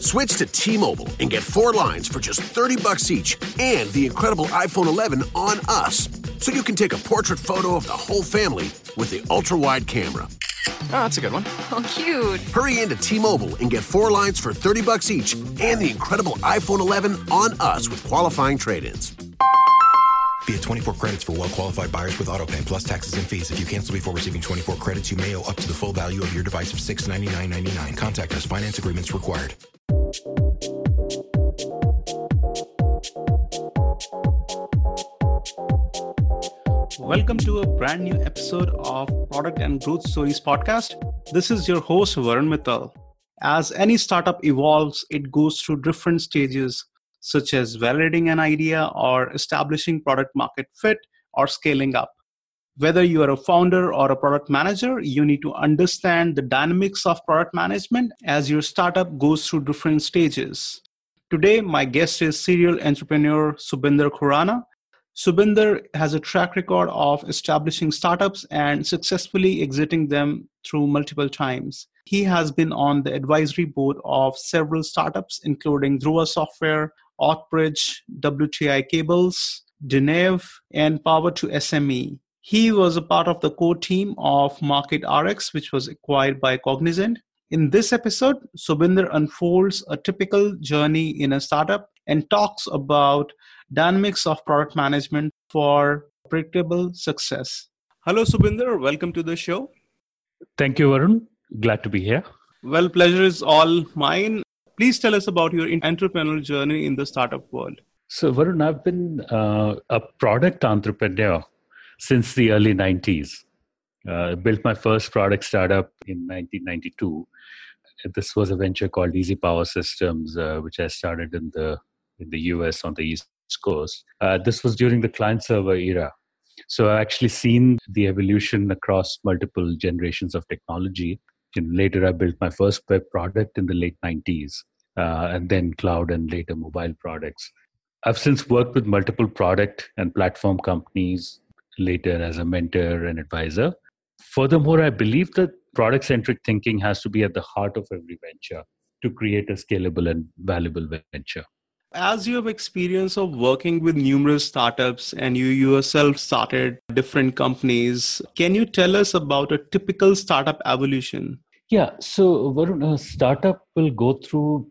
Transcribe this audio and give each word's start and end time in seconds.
Switch 0.00 0.36
to 0.36 0.46
T-Mobile 0.46 1.08
and 1.20 1.30
get 1.30 1.42
four 1.42 1.72
lines 1.72 2.08
for 2.08 2.20
just 2.20 2.40
30 2.40 2.76
bucks 2.76 3.10
each 3.10 3.36
and 3.58 3.90
the 3.90 4.06
incredible 4.06 4.46
iPhone 4.46 4.86
11 4.86 5.24
on 5.34 5.58
us. 5.68 6.08
So 6.38 6.52
you 6.52 6.62
can 6.62 6.74
take 6.76 6.92
a 6.92 6.98
portrait 6.98 7.38
photo 7.38 7.76
of 7.76 7.86
the 7.86 7.92
whole 7.92 8.22
family 8.22 8.70
with 8.96 9.10
the 9.10 9.24
ultra-wide 9.30 9.86
camera. 9.86 10.28
Oh, 10.68 10.88
that's 10.90 11.18
a 11.18 11.20
good 11.20 11.32
one. 11.32 11.44
Oh, 11.70 11.84
cute. 11.86 12.40
Hurry 12.52 12.80
into 12.80 12.96
T-Mobile 12.96 13.54
and 13.56 13.70
get 13.70 13.82
four 13.82 14.10
lines 14.10 14.40
for 14.40 14.54
30 14.54 14.82
bucks 14.82 15.10
each 15.10 15.34
and 15.34 15.80
the 15.80 15.90
incredible 15.90 16.32
iPhone 16.38 16.80
11 16.80 17.30
on 17.30 17.60
us 17.60 17.88
with 17.90 18.02
qualifying 18.04 18.56
trade-ins. 18.56 19.14
Via 20.46 20.58
24 20.58 20.94
credits 20.94 21.24
for 21.24 21.32
well 21.32 21.50
qualified 21.50 21.92
buyers 21.92 22.18
with 22.18 22.28
AutoPay 22.28 22.64
plus 22.64 22.82
taxes 22.84 23.12
and 23.14 23.22
fees. 23.26 23.50
If 23.50 23.60
you 23.60 23.66
cancel 23.66 23.92
before 23.92 24.14
receiving 24.14 24.40
24 24.40 24.76
credits, 24.76 25.10
you 25.10 25.18
may 25.18 25.36
owe 25.36 25.42
up 25.42 25.56
to 25.56 25.68
the 25.68 25.74
full 25.74 25.92
value 25.92 26.22
of 26.22 26.32
your 26.32 26.42
device 26.42 26.72
of 26.72 26.78
$699.99. 26.78 27.94
Contact 27.96 28.32
us. 28.32 28.46
Finance 28.46 28.78
agreements 28.78 29.12
required. 29.12 29.54
Welcome 36.98 37.36
to 37.40 37.58
a 37.58 37.66
brand 37.66 38.04
new 38.04 38.22
episode 38.22 38.70
of 38.70 39.08
Product 39.30 39.58
and 39.58 39.78
Growth 39.82 40.08
Stories 40.08 40.40
podcast. 40.40 40.94
This 41.34 41.50
is 41.50 41.68
your 41.68 41.82
host, 41.82 42.16
Varun 42.16 42.48
Mittal. 42.48 42.94
As 43.42 43.70
any 43.72 43.98
startup 43.98 44.42
evolves, 44.46 45.04
it 45.10 45.30
goes 45.30 45.60
through 45.60 45.82
different 45.82 46.22
stages, 46.22 46.86
such 47.20 47.52
as 47.52 47.76
validating 47.76 48.32
an 48.32 48.40
idea 48.40 48.90
or 48.94 49.30
establishing 49.34 50.02
product 50.02 50.34
market 50.34 50.68
fit 50.74 50.96
or 51.34 51.46
scaling 51.46 51.94
up. 51.94 52.14
Whether 52.80 53.02
you 53.02 53.24
are 53.24 53.30
a 53.30 53.36
founder 53.36 53.92
or 53.92 54.12
a 54.12 54.14
product 54.14 54.48
manager, 54.48 55.00
you 55.00 55.24
need 55.24 55.42
to 55.42 55.52
understand 55.52 56.36
the 56.36 56.42
dynamics 56.42 57.06
of 57.06 57.24
product 57.26 57.52
management 57.52 58.12
as 58.24 58.48
your 58.48 58.62
startup 58.62 59.18
goes 59.18 59.48
through 59.48 59.64
different 59.64 60.00
stages. 60.00 60.80
Today, 61.28 61.60
my 61.60 61.84
guest 61.84 62.22
is 62.22 62.38
serial 62.38 62.80
entrepreneur 62.80 63.54
Subinder 63.54 64.10
Khurana. 64.10 64.62
Subinder 65.16 65.86
has 65.94 66.14
a 66.14 66.20
track 66.20 66.54
record 66.54 66.88
of 66.90 67.28
establishing 67.28 67.90
startups 67.90 68.46
and 68.52 68.86
successfully 68.86 69.60
exiting 69.60 70.06
them 70.06 70.48
through 70.64 70.86
multiple 70.86 71.28
times. 71.28 71.88
He 72.04 72.22
has 72.22 72.52
been 72.52 72.72
on 72.72 73.02
the 73.02 73.12
advisory 73.12 73.64
board 73.64 73.96
of 74.04 74.38
several 74.38 74.84
startups, 74.84 75.40
including 75.42 75.98
Dhruva 75.98 76.28
Software, 76.28 76.92
Oakbridge, 77.20 77.96
WTI 78.20 78.88
Cables, 78.88 79.64
Deneve, 79.84 80.48
and 80.72 81.02
Power 81.02 81.32
to 81.32 81.48
SME. 81.48 82.20
He 82.50 82.72
was 82.72 82.96
a 82.96 83.02
part 83.02 83.28
of 83.28 83.40
the 83.40 83.50
core 83.50 83.76
team 83.76 84.14
of 84.16 84.56
MarketRx, 84.60 85.52
which 85.52 85.70
was 85.70 85.86
acquired 85.86 86.40
by 86.40 86.56
Cognizant. 86.56 87.18
In 87.50 87.68
this 87.68 87.92
episode, 87.92 88.36
Subinder 88.56 89.06
unfolds 89.12 89.84
a 89.90 89.98
typical 89.98 90.56
journey 90.56 91.10
in 91.10 91.34
a 91.34 91.42
startup 91.42 91.90
and 92.06 92.30
talks 92.30 92.66
about 92.72 93.34
dynamics 93.70 94.26
of 94.26 94.42
product 94.46 94.74
management 94.74 95.34
for 95.50 96.06
predictable 96.30 96.94
success. 96.94 97.68
Hello, 98.06 98.24
Subinder. 98.24 98.80
Welcome 98.80 99.12
to 99.12 99.22
the 99.22 99.36
show. 99.36 99.70
Thank 100.56 100.78
you, 100.78 100.88
Varun. 100.88 101.26
Glad 101.60 101.82
to 101.82 101.90
be 101.90 102.00
here. 102.00 102.24
Well, 102.62 102.88
pleasure 102.88 103.24
is 103.24 103.42
all 103.42 103.84
mine. 103.94 104.42
Please 104.78 104.98
tell 104.98 105.14
us 105.14 105.26
about 105.26 105.52
your 105.52 105.66
entrepreneurial 105.66 106.42
journey 106.42 106.86
in 106.86 106.96
the 106.96 107.04
startup 107.04 107.52
world. 107.52 107.82
So, 108.06 108.32
Varun, 108.32 108.66
I've 108.66 108.82
been 108.82 109.20
uh, 109.30 109.74
a 109.90 110.00
product 110.00 110.64
entrepreneur 110.64 111.44
since 111.98 112.34
the 112.34 112.52
early 112.52 112.74
90s. 112.74 113.44
Uh, 114.08 114.36
built 114.36 114.60
my 114.64 114.74
first 114.74 115.12
product 115.12 115.44
startup 115.44 115.92
in 116.06 116.18
1992. 116.26 117.26
This 118.14 118.36
was 118.36 118.50
a 118.50 118.56
venture 118.56 118.88
called 118.88 119.14
Easy 119.14 119.34
Power 119.34 119.64
Systems, 119.64 120.36
uh, 120.36 120.60
which 120.60 120.78
I 120.78 120.86
started 120.86 121.34
in 121.34 121.50
the 121.52 121.78
in 122.20 122.30
the 122.30 122.40
US 122.52 122.84
on 122.84 122.94
the 122.94 123.02
East 123.02 123.28
Coast. 123.64 124.04
Uh, 124.20 124.38
this 124.38 124.62
was 124.64 124.76
during 124.76 125.00
the 125.00 125.08
client 125.08 125.42
server 125.42 125.74
era. 125.74 126.12
So 126.66 126.90
I've 126.90 127.00
actually 127.00 127.28
seen 127.28 127.78
the 127.88 128.06
evolution 128.08 128.70
across 128.70 129.18
multiple 129.24 129.76
generations 129.76 130.34
of 130.34 130.46
technology. 130.48 131.20
And 131.56 131.76
later, 131.76 132.06
I 132.06 132.12
built 132.12 132.34
my 132.40 132.50
first 132.50 132.82
web 132.88 133.02
product 133.10 133.58
in 133.58 133.66
the 133.66 133.74
late 133.74 133.96
90s, 134.04 134.64
uh, 134.96 135.30
and 135.32 135.48
then 135.48 135.74
cloud 135.74 136.10
and 136.10 136.30
later 136.30 136.54
mobile 136.54 136.94
products. 137.00 137.52
I've 138.04 138.18
since 138.18 138.48
worked 138.48 138.74
with 138.74 138.86
multiple 138.86 139.28
product 139.28 139.90
and 139.96 140.14
platform 140.14 140.58
companies, 140.58 141.40
later 141.78 142.22
as 142.22 142.38
a 142.38 142.44
mentor 142.44 143.06
and 143.06 143.18
advisor. 143.18 143.72
Furthermore, 144.20 144.82
I 144.82 144.90
believe 144.90 145.32
that 145.34 145.50
product 145.74 146.04
centric 146.04 146.40
thinking 146.44 146.78
has 146.78 147.02
to 147.02 147.08
be 147.08 147.22
at 147.22 147.34
the 147.34 147.40
heart 147.40 147.76
of 147.76 147.86
every 147.92 148.18
venture 148.22 148.64
to 149.02 149.10
create 149.10 149.48
a 149.50 149.54
scalable 149.54 150.10
and 150.10 150.26
valuable 150.38 150.88
venture. 151.12 151.44
As 151.94 152.28
you 152.28 152.36
have 152.36 152.46
experience 152.46 153.16
of 153.16 153.34
working 153.34 153.82
with 153.82 153.96
numerous 153.96 154.44
startups 154.44 155.14
and 155.14 155.36
you 155.38 155.46
yourself 155.46 156.18
started 156.18 156.78
different 156.92 157.34
companies, 157.34 158.20
can 158.36 158.54
you 158.54 158.66
tell 158.66 158.94
us 158.94 159.14
about 159.14 159.52
a 159.52 159.58
typical 159.58 160.14
startup 160.14 160.60
evolution? 160.66 161.38
Yeah, 161.70 161.90
so 162.00 162.52
Varun, 162.52 162.94
a 162.94 162.98
startup 162.98 163.66
will 163.74 163.90
go 163.90 164.14
through 164.14 164.70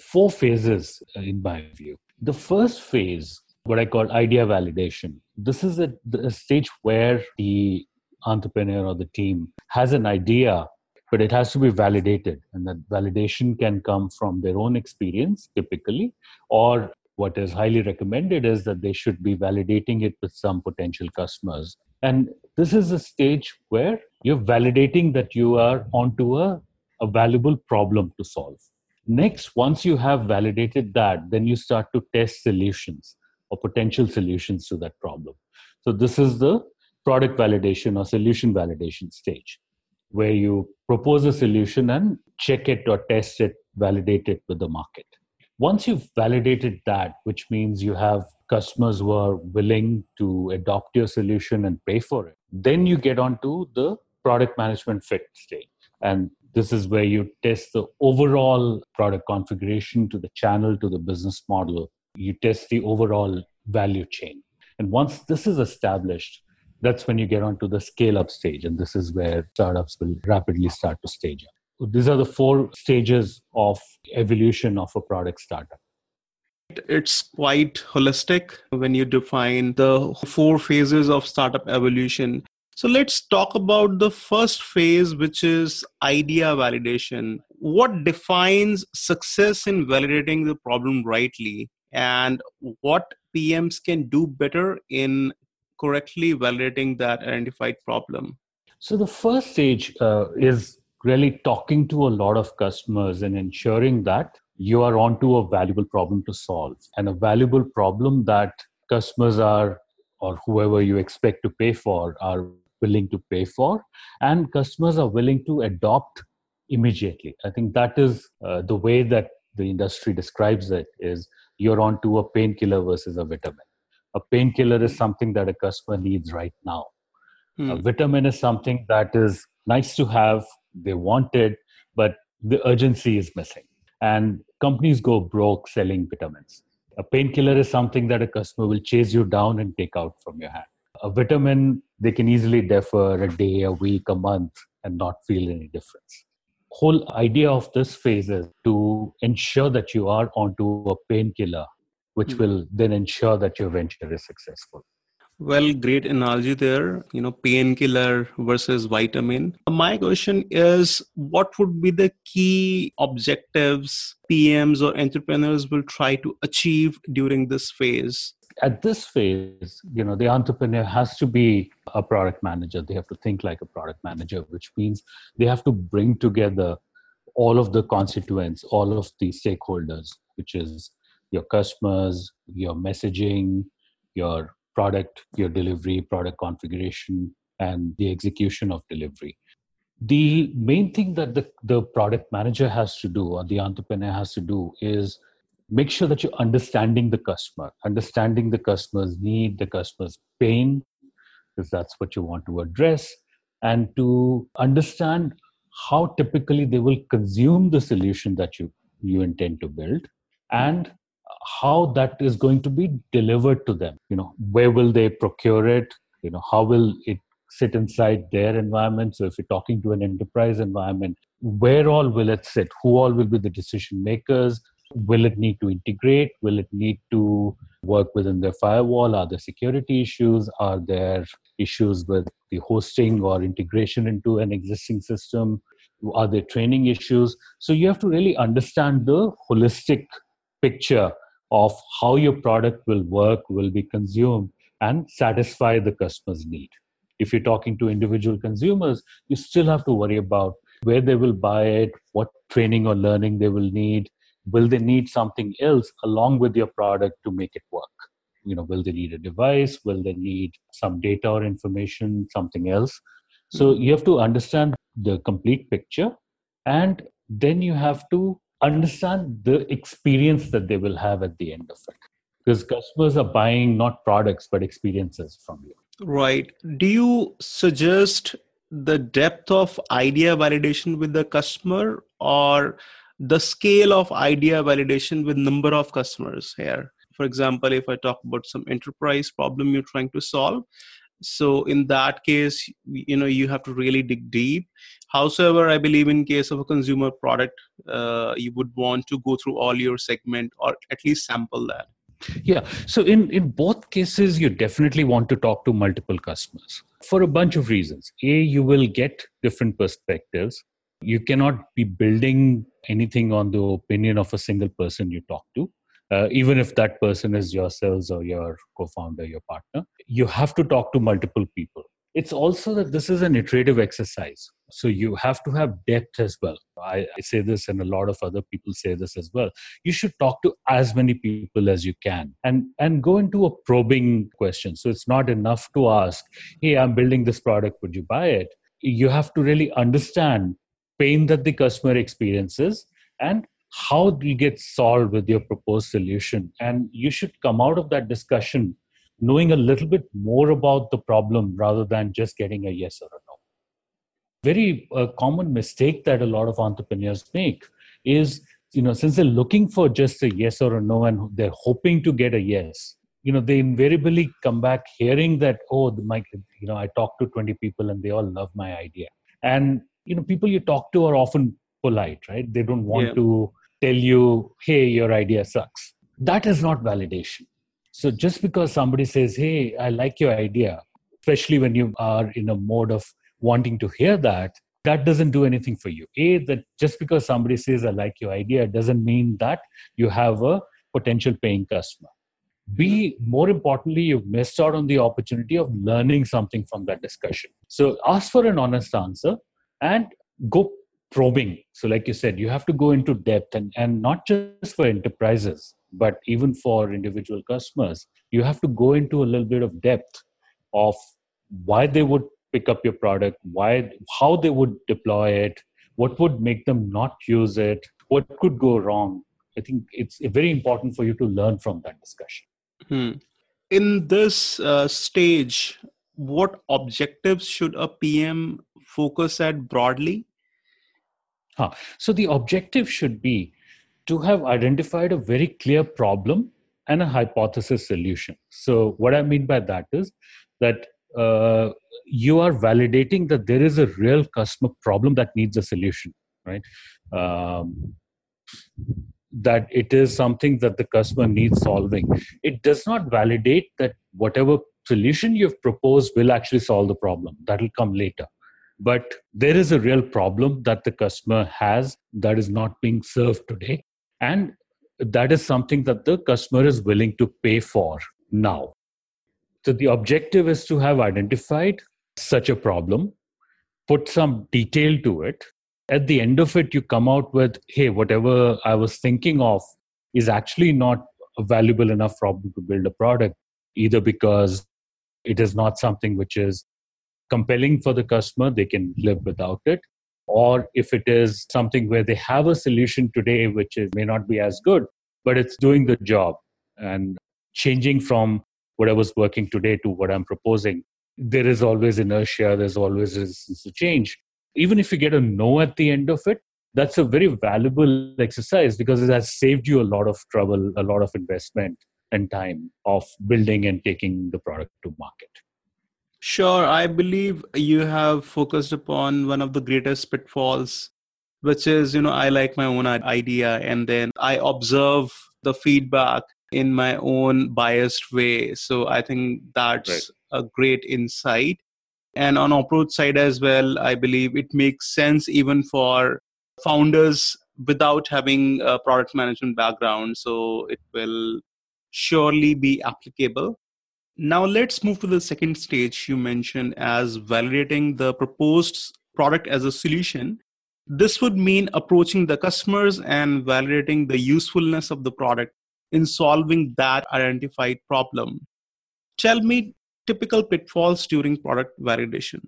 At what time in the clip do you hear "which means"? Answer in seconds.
47.24-47.82, 174.50-175.02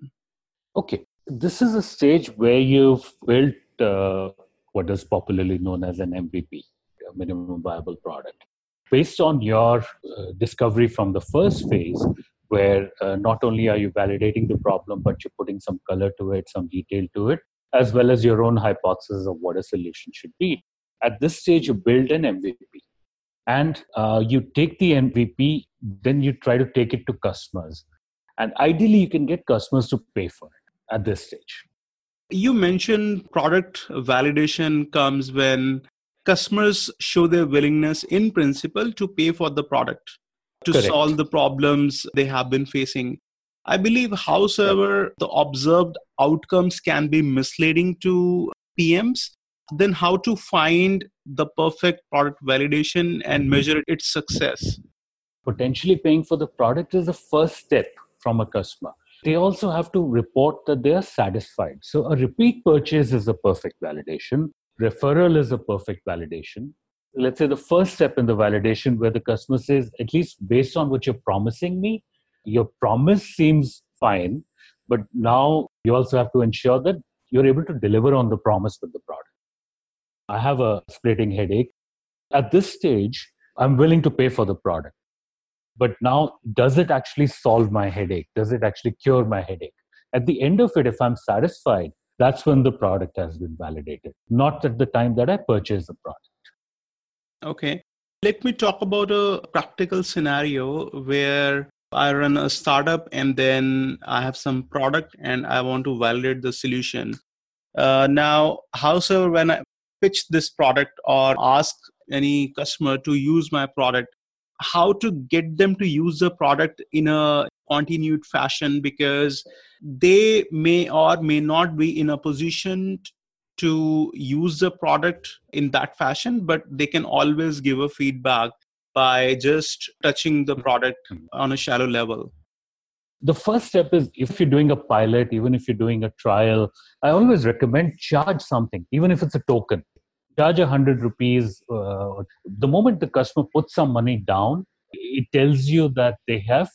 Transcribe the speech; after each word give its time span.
Okay, 0.75 1.07
this 1.25 1.63
is 1.63 1.73
a 1.73 1.81
stage 1.81 2.27
where 2.37 2.59
you've 2.59 3.11
built 3.25 3.55
uh, 3.79 4.29
what 4.73 4.91
is 4.91 5.03
popularly 5.03 5.57
known 5.57 5.83
as 5.83 5.97
an 5.97 6.11
MVP, 6.11 6.61
a 7.11 7.17
minimum 7.17 7.63
viable 7.63 7.95
product 7.95 8.43
based 8.93 9.19
on 9.19 9.41
your 9.41 9.79
uh, 9.79 10.25
discovery 10.37 10.87
from 10.87 11.13
the 11.13 11.21
first 11.35 11.67
phase, 11.69 12.01
where 12.49 12.91
uh, 13.01 13.15
not 13.15 13.43
only 13.43 13.67
are 13.67 13.77
you 13.83 13.89
validating 13.89 14.47
the 14.47 14.57
problem, 14.57 15.01
but 15.01 15.15
you're 15.23 15.37
putting 15.39 15.59
some 15.59 15.79
color 15.89 16.11
to 16.19 16.31
it, 16.33 16.47
some 16.47 16.67
detail 16.67 17.07
to 17.15 17.29
it, 17.31 17.39
as 17.73 17.91
well 17.91 18.11
as 18.11 18.23
your 18.23 18.43
own 18.43 18.55
hypothesis 18.55 19.25
of 19.25 19.37
what 19.39 19.57
a 19.57 19.63
solution 19.63 20.13
should 20.13 20.33
be. 20.39 20.63
At 21.01 21.19
this 21.19 21.39
stage, 21.39 21.67
you 21.67 21.73
build 21.73 22.11
an 22.11 22.21
MVP. 22.21 22.83
And 23.47 23.83
uh, 23.95 24.23
you 24.33 24.41
take 24.41 24.77
the 24.77 24.91
MVP, 24.91 25.65
then 25.81 26.21
you 26.21 26.33
try 26.33 26.57
to 26.57 26.65
take 26.77 26.93
it 26.93 27.07
to 27.07 27.13
customers. 27.13 27.83
And 28.37 28.53
ideally, 28.59 28.99
you 28.99 29.09
can 29.09 29.25
get 29.25 29.47
customers 29.47 29.89
to 29.89 30.03
pay 30.13 30.27
for 30.27 30.47
it 30.47 30.95
at 30.95 31.03
this 31.03 31.25
stage. 31.25 31.65
You 32.29 32.53
mentioned 32.53 33.31
product 33.31 33.87
validation 33.89 34.91
comes 34.91 35.31
when 35.31 35.81
customers 36.25 36.89
show 36.99 37.27
their 37.27 37.45
willingness 37.45 38.03
in 38.03 38.31
principle 38.31 38.91
to 38.93 39.07
pay 39.07 39.31
for 39.31 39.49
the 39.49 39.63
product 39.63 40.19
to 40.65 40.71
Correct. 40.71 40.87
solve 40.87 41.17
the 41.17 41.25
problems 41.25 42.05
they 42.15 42.25
have 42.25 42.49
been 42.49 42.65
facing. 42.65 43.19
I 43.65 43.77
believe 43.77 44.11
however 44.11 45.13
the 45.19 45.27
observed 45.27 45.97
outcomes 46.19 46.79
can 46.79 47.07
be 47.07 47.21
misleading 47.21 47.97
to 48.01 48.51
pms 48.79 49.29
then 49.77 49.93
how 49.93 50.17
to 50.17 50.35
find 50.35 51.05
the 51.25 51.45
perfect 51.57 52.01
product 52.11 52.39
validation 52.43 53.21
and 53.25 53.43
mm-hmm. 53.43 53.49
measure 53.49 53.83
its 53.87 54.11
success. 54.11 54.79
Potentially 55.43 55.95
paying 55.95 56.23
for 56.23 56.37
the 56.37 56.47
product 56.47 56.93
is 56.93 57.05
the 57.05 57.13
first 57.13 57.57
step 57.57 57.87
from 58.19 58.39
a 58.39 58.45
customer. 58.45 58.91
They 59.23 59.35
also 59.35 59.71
have 59.71 59.91
to 59.93 60.05
report 60.05 60.65
that 60.65 60.83
they 60.83 60.93
are 60.93 61.01
satisfied. 61.01 61.79
So 61.81 62.11
a 62.11 62.15
repeat 62.15 62.63
purchase 62.65 63.13
is 63.13 63.25
the 63.25 63.33
perfect 63.33 63.75
validation 63.81 64.49
referral 64.81 65.37
is 65.37 65.51
a 65.51 65.57
perfect 65.57 66.05
validation. 66.07 66.71
Let's 67.15 67.37
say 67.37 67.47
the 67.47 67.57
first 67.57 67.93
step 67.93 68.17
in 68.17 68.25
the 68.25 68.35
validation 68.35 68.97
where 68.97 69.11
the 69.11 69.19
customer 69.19 69.59
says 69.59 69.91
at 69.99 70.13
least 70.13 70.47
based 70.47 70.75
on 70.75 70.89
what 70.89 71.05
you're 71.05 71.21
promising 71.23 71.79
me 71.79 72.03
your 72.45 72.69
promise 72.79 73.23
seems 73.23 73.83
fine 73.99 74.43
but 74.87 75.01
now 75.13 75.67
you 75.83 75.95
also 75.95 76.17
have 76.17 76.31
to 76.33 76.41
ensure 76.41 76.81
that 76.81 76.95
you're 77.31 77.45
able 77.45 77.63
to 77.65 77.73
deliver 77.73 78.13
on 78.13 78.29
the 78.29 78.37
promise 78.37 78.77
with 78.81 78.91
the 78.93 78.99
product. 78.99 79.29
I 80.29 80.39
have 80.39 80.59
a 80.59 80.83
splitting 80.89 81.31
headache. 81.31 81.71
At 82.31 82.51
this 82.51 82.71
stage 82.71 83.29
i'm 83.57 83.77
willing 83.77 84.01
to 84.01 84.09
pay 84.09 84.29
for 84.29 84.45
the 84.45 84.55
product. 84.55 84.95
But 85.77 85.95
now 86.01 86.33
does 86.53 86.77
it 86.77 86.91
actually 86.91 87.27
solve 87.27 87.71
my 87.71 87.89
headache? 87.89 88.27
Does 88.35 88.51
it 88.51 88.63
actually 88.63 88.95
cure 89.03 89.25
my 89.25 89.41
headache? 89.41 89.73
At 90.13 90.25
the 90.25 90.41
end 90.41 90.59
of 90.59 90.71
it 90.75 90.87
if 90.87 90.95
i'm 91.01 91.15
satisfied 91.15 91.91
that's 92.23 92.45
when 92.45 92.63
the 92.63 92.71
product 92.71 93.17
has 93.17 93.37
been 93.37 93.55
validated, 93.59 94.13
not 94.29 94.63
at 94.63 94.77
the 94.77 94.85
time 94.85 95.15
that 95.15 95.29
I 95.29 95.37
purchase 95.37 95.87
the 95.87 95.95
product. 96.03 96.29
Okay. 97.43 97.83
Let 98.23 98.43
me 98.45 98.53
talk 98.53 98.81
about 98.81 99.11
a 99.11 99.41
practical 99.51 100.03
scenario 100.03 100.89
where 101.11 101.69
I 101.91 102.13
run 102.13 102.37
a 102.37 102.49
startup 102.49 103.09
and 103.11 103.35
then 103.35 103.97
I 104.05 104.21
have 104.21 104.37
some 104.37 104.63
product 104.63 105.17
and 105.19 105.45
I 105.45 105.59
want 105.61 105.83
to 105.83 105.99
validate 105.99 106.41
the 106.41 106.53
solution. 106.53 107.15
Uh, 107.77 108.07
now, 108.09 108.59
however, 108.73 109.29
when 109.29 109.51
I 109.51 109.61
pitch 110.01 110.27
this 110.29 110.49
product 110.49 110.93
or 111.03 111.35
ask 111.37 111.75
any 112.09 112.53
customer 112.57 112.97
to 112.99 113.15
use 113.15 113.51
my 113.51 113.65
product, 113.65 114.15
how 114.61 114.93
to 114.93 115.11
get 115.11 115.57
them 115.57 115.75
to 115.75 115.85
use 115.85 116.19
the 116.19 116.31
product 116.31 116.81
in 116.93 117.09
a 117.09 117.49
continued 117.73 118.25
fashion 118.25 118.79
because 118.81 119.43
they 119.83 120.45
may 120.51 120.89
or 120.89 121.17
may 121.21 121.39
not 121.39 121.77
be 121.77 121.99
in 121.99 122.09
a 122.09 122.17
position 122.17 122.99
to 123.57 124.11
use 124.15 124.59
the 124.59 124.71
product 124.71 125.29
in 125.51 125.71
that 125.71 125.97
fashion 125.97 126.45
but 126.45 126.63
they 126.69 126.87
can 126.87 127.05
always 127.05 127.61
give 127.61 127.79
a 127.79 127.89
feedback 127.89 128.51
by 128.93 129.35
just 129.35 129.89
touching 130.01 130.45
the 130.45 130.55
product 130.55 130.97
on 131.31 131.51
a 131.51 131.57
shallow 131.57 131.87
level. 131.87 132.31
The 133.21 133.33
first 133.33 133.67
step 133.67 133.93
is 133.93 134.09
if 134.15 134.39
you're 134.39 134.49
doing 134.49 134.71
a 134.71 134.75
pilot 134.75 135.29
even 135.31 135.55
if 135.55 135.67
you're 135.67 135.77
doing 135.77 136.03
a 136.03 136.09
trial 136.23 136.71
i 137.03 137.09
always 137.09 137.45
recommend 137.45 137.97
charge 137.97 138.41
something 138.41 138.85
even 138.91 139.11
if 139.11 139.23
it's 139.23 139.35
a 139.35 139.43
token. 139.47 139.83
Charge 140.37 140.59
a 140.59 140.65
hundred 140.65 141.01
rupees 141.01 141.61
uh, 141.71 142.23
the 142.45 142.67
moment 142.67 142.99
the 142.99 143.07
customer 143.07 143.45
puts 143.55 143.75
some 143.75 143.91
money 143.91 144.17
down 144.17 144.65
it 144.93 145.27
tells 145.31 145.65
you 145.65 145.89
that 145.89 146.17
they 146.27 146.39
have 146.39 146.69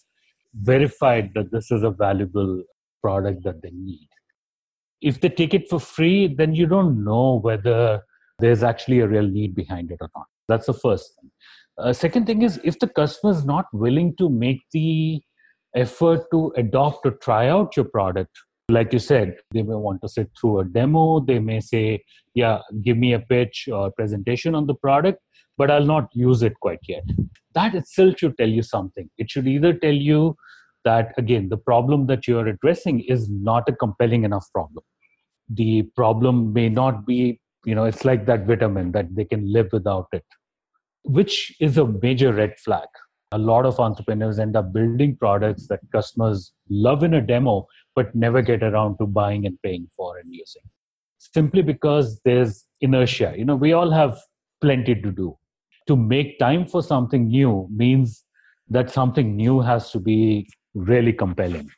verified 0.63 1.33
that 1.35 1.53
this 1.53 1.71
is 1.71 1.83
a 1.83 1.91
valuable 1.91 2.63
product 3.03 3.45
that 3.45 3.63
they 3.63 3.71
need. 3.71 4.09
If 5.01 5.21
they 5.21 5.29
take 5.29 5.55
it 5.55 5.69
for 5.69 5.79
free, 5.79 6.35
then 6.35 6.55
you 6.55 6.67
don't 6.67 7.05
know 7.05 7.39
whether 7.41 8.03
there's 8.39 8.63
actually 8.63 9.01
a 9.01 9.07
real 9.09 9.29
need 9.29 9.55
behind 9.55 9.91
it 9.91 9.99
or 10.01 10.11
not. 10.17 10.27
That's 10.49 10.67
the 10.67 10.75
first 10.75 11.13
thing. 11.21 11.31
Uh, 11.79 11.93
second 11.93 12.27
thing 12.27 12.43
is 12.43 12.61
if 12.65 12.79
the 12.81 12.89
customer 12.89 13.33
is 13.33 13.45
not 13.45 13.67
willing 13.73 14.17
to 14.17 14.29
make 14.29 14.63
the 14.73 15.23
effort 15.77 16.23
to 16.33 16.53
adopt 16.57 17.07
or 17.07 17.13
try 17.13 17.49
out 17.49 17.77
your 17.77 17.85
product, 17.85 18.37
Like 18.71 18.93
you 18.93 18.99
said, 18.99 19.37
they 19.53 19.63
may 19.63 19.77
want 19.77 20.03
to 20.03 20.09
sit 20.09 20.31
through 20.39 20.61
a 20.61 20.65
demo. 20.65 21.21
They 21.21 21.39
may 21.39 21.61
say, 21.61 22.05
yeah, 22.35 22.59
give 22.83 22.99
me 22.99 23.15
a 23.15 23.19
pitch 23.19 23.67
or 23.73 23.91
presentation 23.91 24.55
on 24.55 24.67
the 24.67 24.75
product, 24.75 25.23
but 25.59 25.71
I'll 25.71 25.85
not 25.85 26.09
use 26.15 26.43
it 26.43 26.55
quite 26.61 26.81
yet. 26.89 27.05
That 27.55 27.75
itself 27.75 28.15
should 28.19 28.39
tell 28.39 28.49
you 28.49 28.63
something. 28.63 29.11
It 29.19 29.31
should 29.31 29.47
either 29.47 29.75
tell 29.75 29.95
you 29.95 30.37
that, 30.85 31.13
again, 31.19 31.49
the 31.49 31.57
problem 31.57 32.07
that 32.07 32.27
you're 32.27 32.47
addressing 32.47 33.01
is 33.01 33.29
not 33.29 33.69
a 33.69 33.73
compelling 33.73 34.25
enough 34.25 34.47
problem. 34.53 34.85
The 35.51 35.83
problem 35.97 36.53
may 36.53 36.69
not 36.69 37.05
be, 37.05 37.41
you 37.65 37.75
know, 37.75 37.85
it's 37.85 38.05
like 38.05 38.25
that 38.27 38.47
vitamin 38.47 38.93
that 38.93 39.15
they 39.15 39.25
can 39.25 39.53
live 39.53 39.69
without 39.73 40.07
it, 40.13 40.25
which 41.03 41.55
is 41.61 41.77
a 41.77 41.87
major 41.87 42.33
red 42.33 42.59
flag 42.59 42.89
a 43.33 43.39
lot 43.39 43.67
of 43.67 43.79
entrepreneurs 43.79 44.39
end 44.39 44.57
up 44.57 44.73
building 44.73 45.17
products 45.17 45.67
that 45.69 45.81
customers 45.93 46.53
love 46.71 47.03
in 47.03 47.15
a 47.15 47.21
demo 47.21 47.67
but 47.95 48.15
never 48.15 48.41
get 48.41 48.63
around 48.63 48.97
to 48.99 49.07
buying 49.07 49.45
and 49.45 49.61
paying 49.63 49.87
for 49.95 50.19
and 50.19 50.33
using 50.33 50.63
simply 51.19 51.63
because 51.63 52.21
there's 52.25 52.65
inertia 52.81 53.35
you 53.37 53.45
know 53.45 53.57
we 53.57 53.73
all 53.73 53.91
have 53.91 54.19
plenty 54.61 54.95
to 54.95 55.11
do 55.11 55.37
to 55.89 55.97
make 55.97 56.39
time 56.39 56.67
for 56.67 56.83
something 56.83 57.27
new 57.29 57.67
means 57.71 58.25
that 58.69 58.91
something 58.91 59.35
new 59.37 59.61
has 59.61 59.91
to 59.91 59.99
be 59.99 60.49
really 60.75 61.13
compelling 61.13 61.69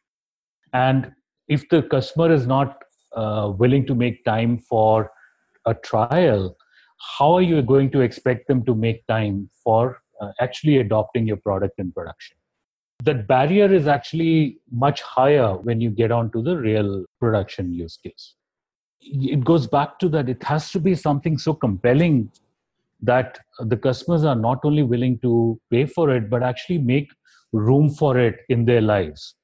and 0.73 1.13
if 1.49 1.69
the 1.69 1.83
customer 1.83 2.33
is 2.33 2.47
not 2.47 2.83
uh, 3.17 3.53
willing 3.57 3.87
to 3.87 3.95
make 3.95 4.25
time 4.25 4.59
for 4.59 5.11
a 5.67 5.75
trial 5.75 6.57
how 7.19 7.33
are 7.33 7.43
you 7.43 7.63
going 7.63 7.91
to 7.91 8.01
expect 8.01 8.47
them 8.49 8.65
to 8.65 8.75
make 8.75 9.07
time 9.07 9.49
for 9.65 10.01
uh, 10.21 10.33
actually 10.41 10.79
adopting 10.79 11.27
your 11.27 11.37
product 11.39 11.79
in 11.79 11.91
production. 11.93 12.37
That 13.05 13.27
barrier 13.27 13.73
is 13.73 13.87
actually 13.87 14.59
much 14.71 15.01
higher 15.01 15.57
when 15.57 15.81
you 15.81 15.91
get 15.91 16.13
onto 16.13 16.43
the 16.43 16.59
real 16.59 17.05
production 17.19 17.73
use 17.73 17.97
case. 17.97 18.35
It 19.01 19.43
goes 19.45 19.67
back 19.67 19.99
to 20.01 20.09
that 20.11 20.29
it 20.29 20.43
has 20.43 20.71
to 20.73 20.79
be 20.79 20.95
something 20.95 21.39
so 21.39 21.55
compelling 21.55 22.31
that 23.03 23.39
the 23.59 23.77
customers 23.77 24.25
are 24.25 24.37
not 24.37 24.59
only 24.65 24.83
willing 24.83 25.19
to 25.21 25.59
pay 25.71 25.87
for 25.87 26.11
it, 26.11 26.29
but 26.29 26.43
actually 26.43 26.79
make 26.79 27.11
room 27.53 27.91
for 27.91 28.19
it 28.19 28.41
in 28.49 28.65
their 28.65 28.81
lives. 28.81 29.35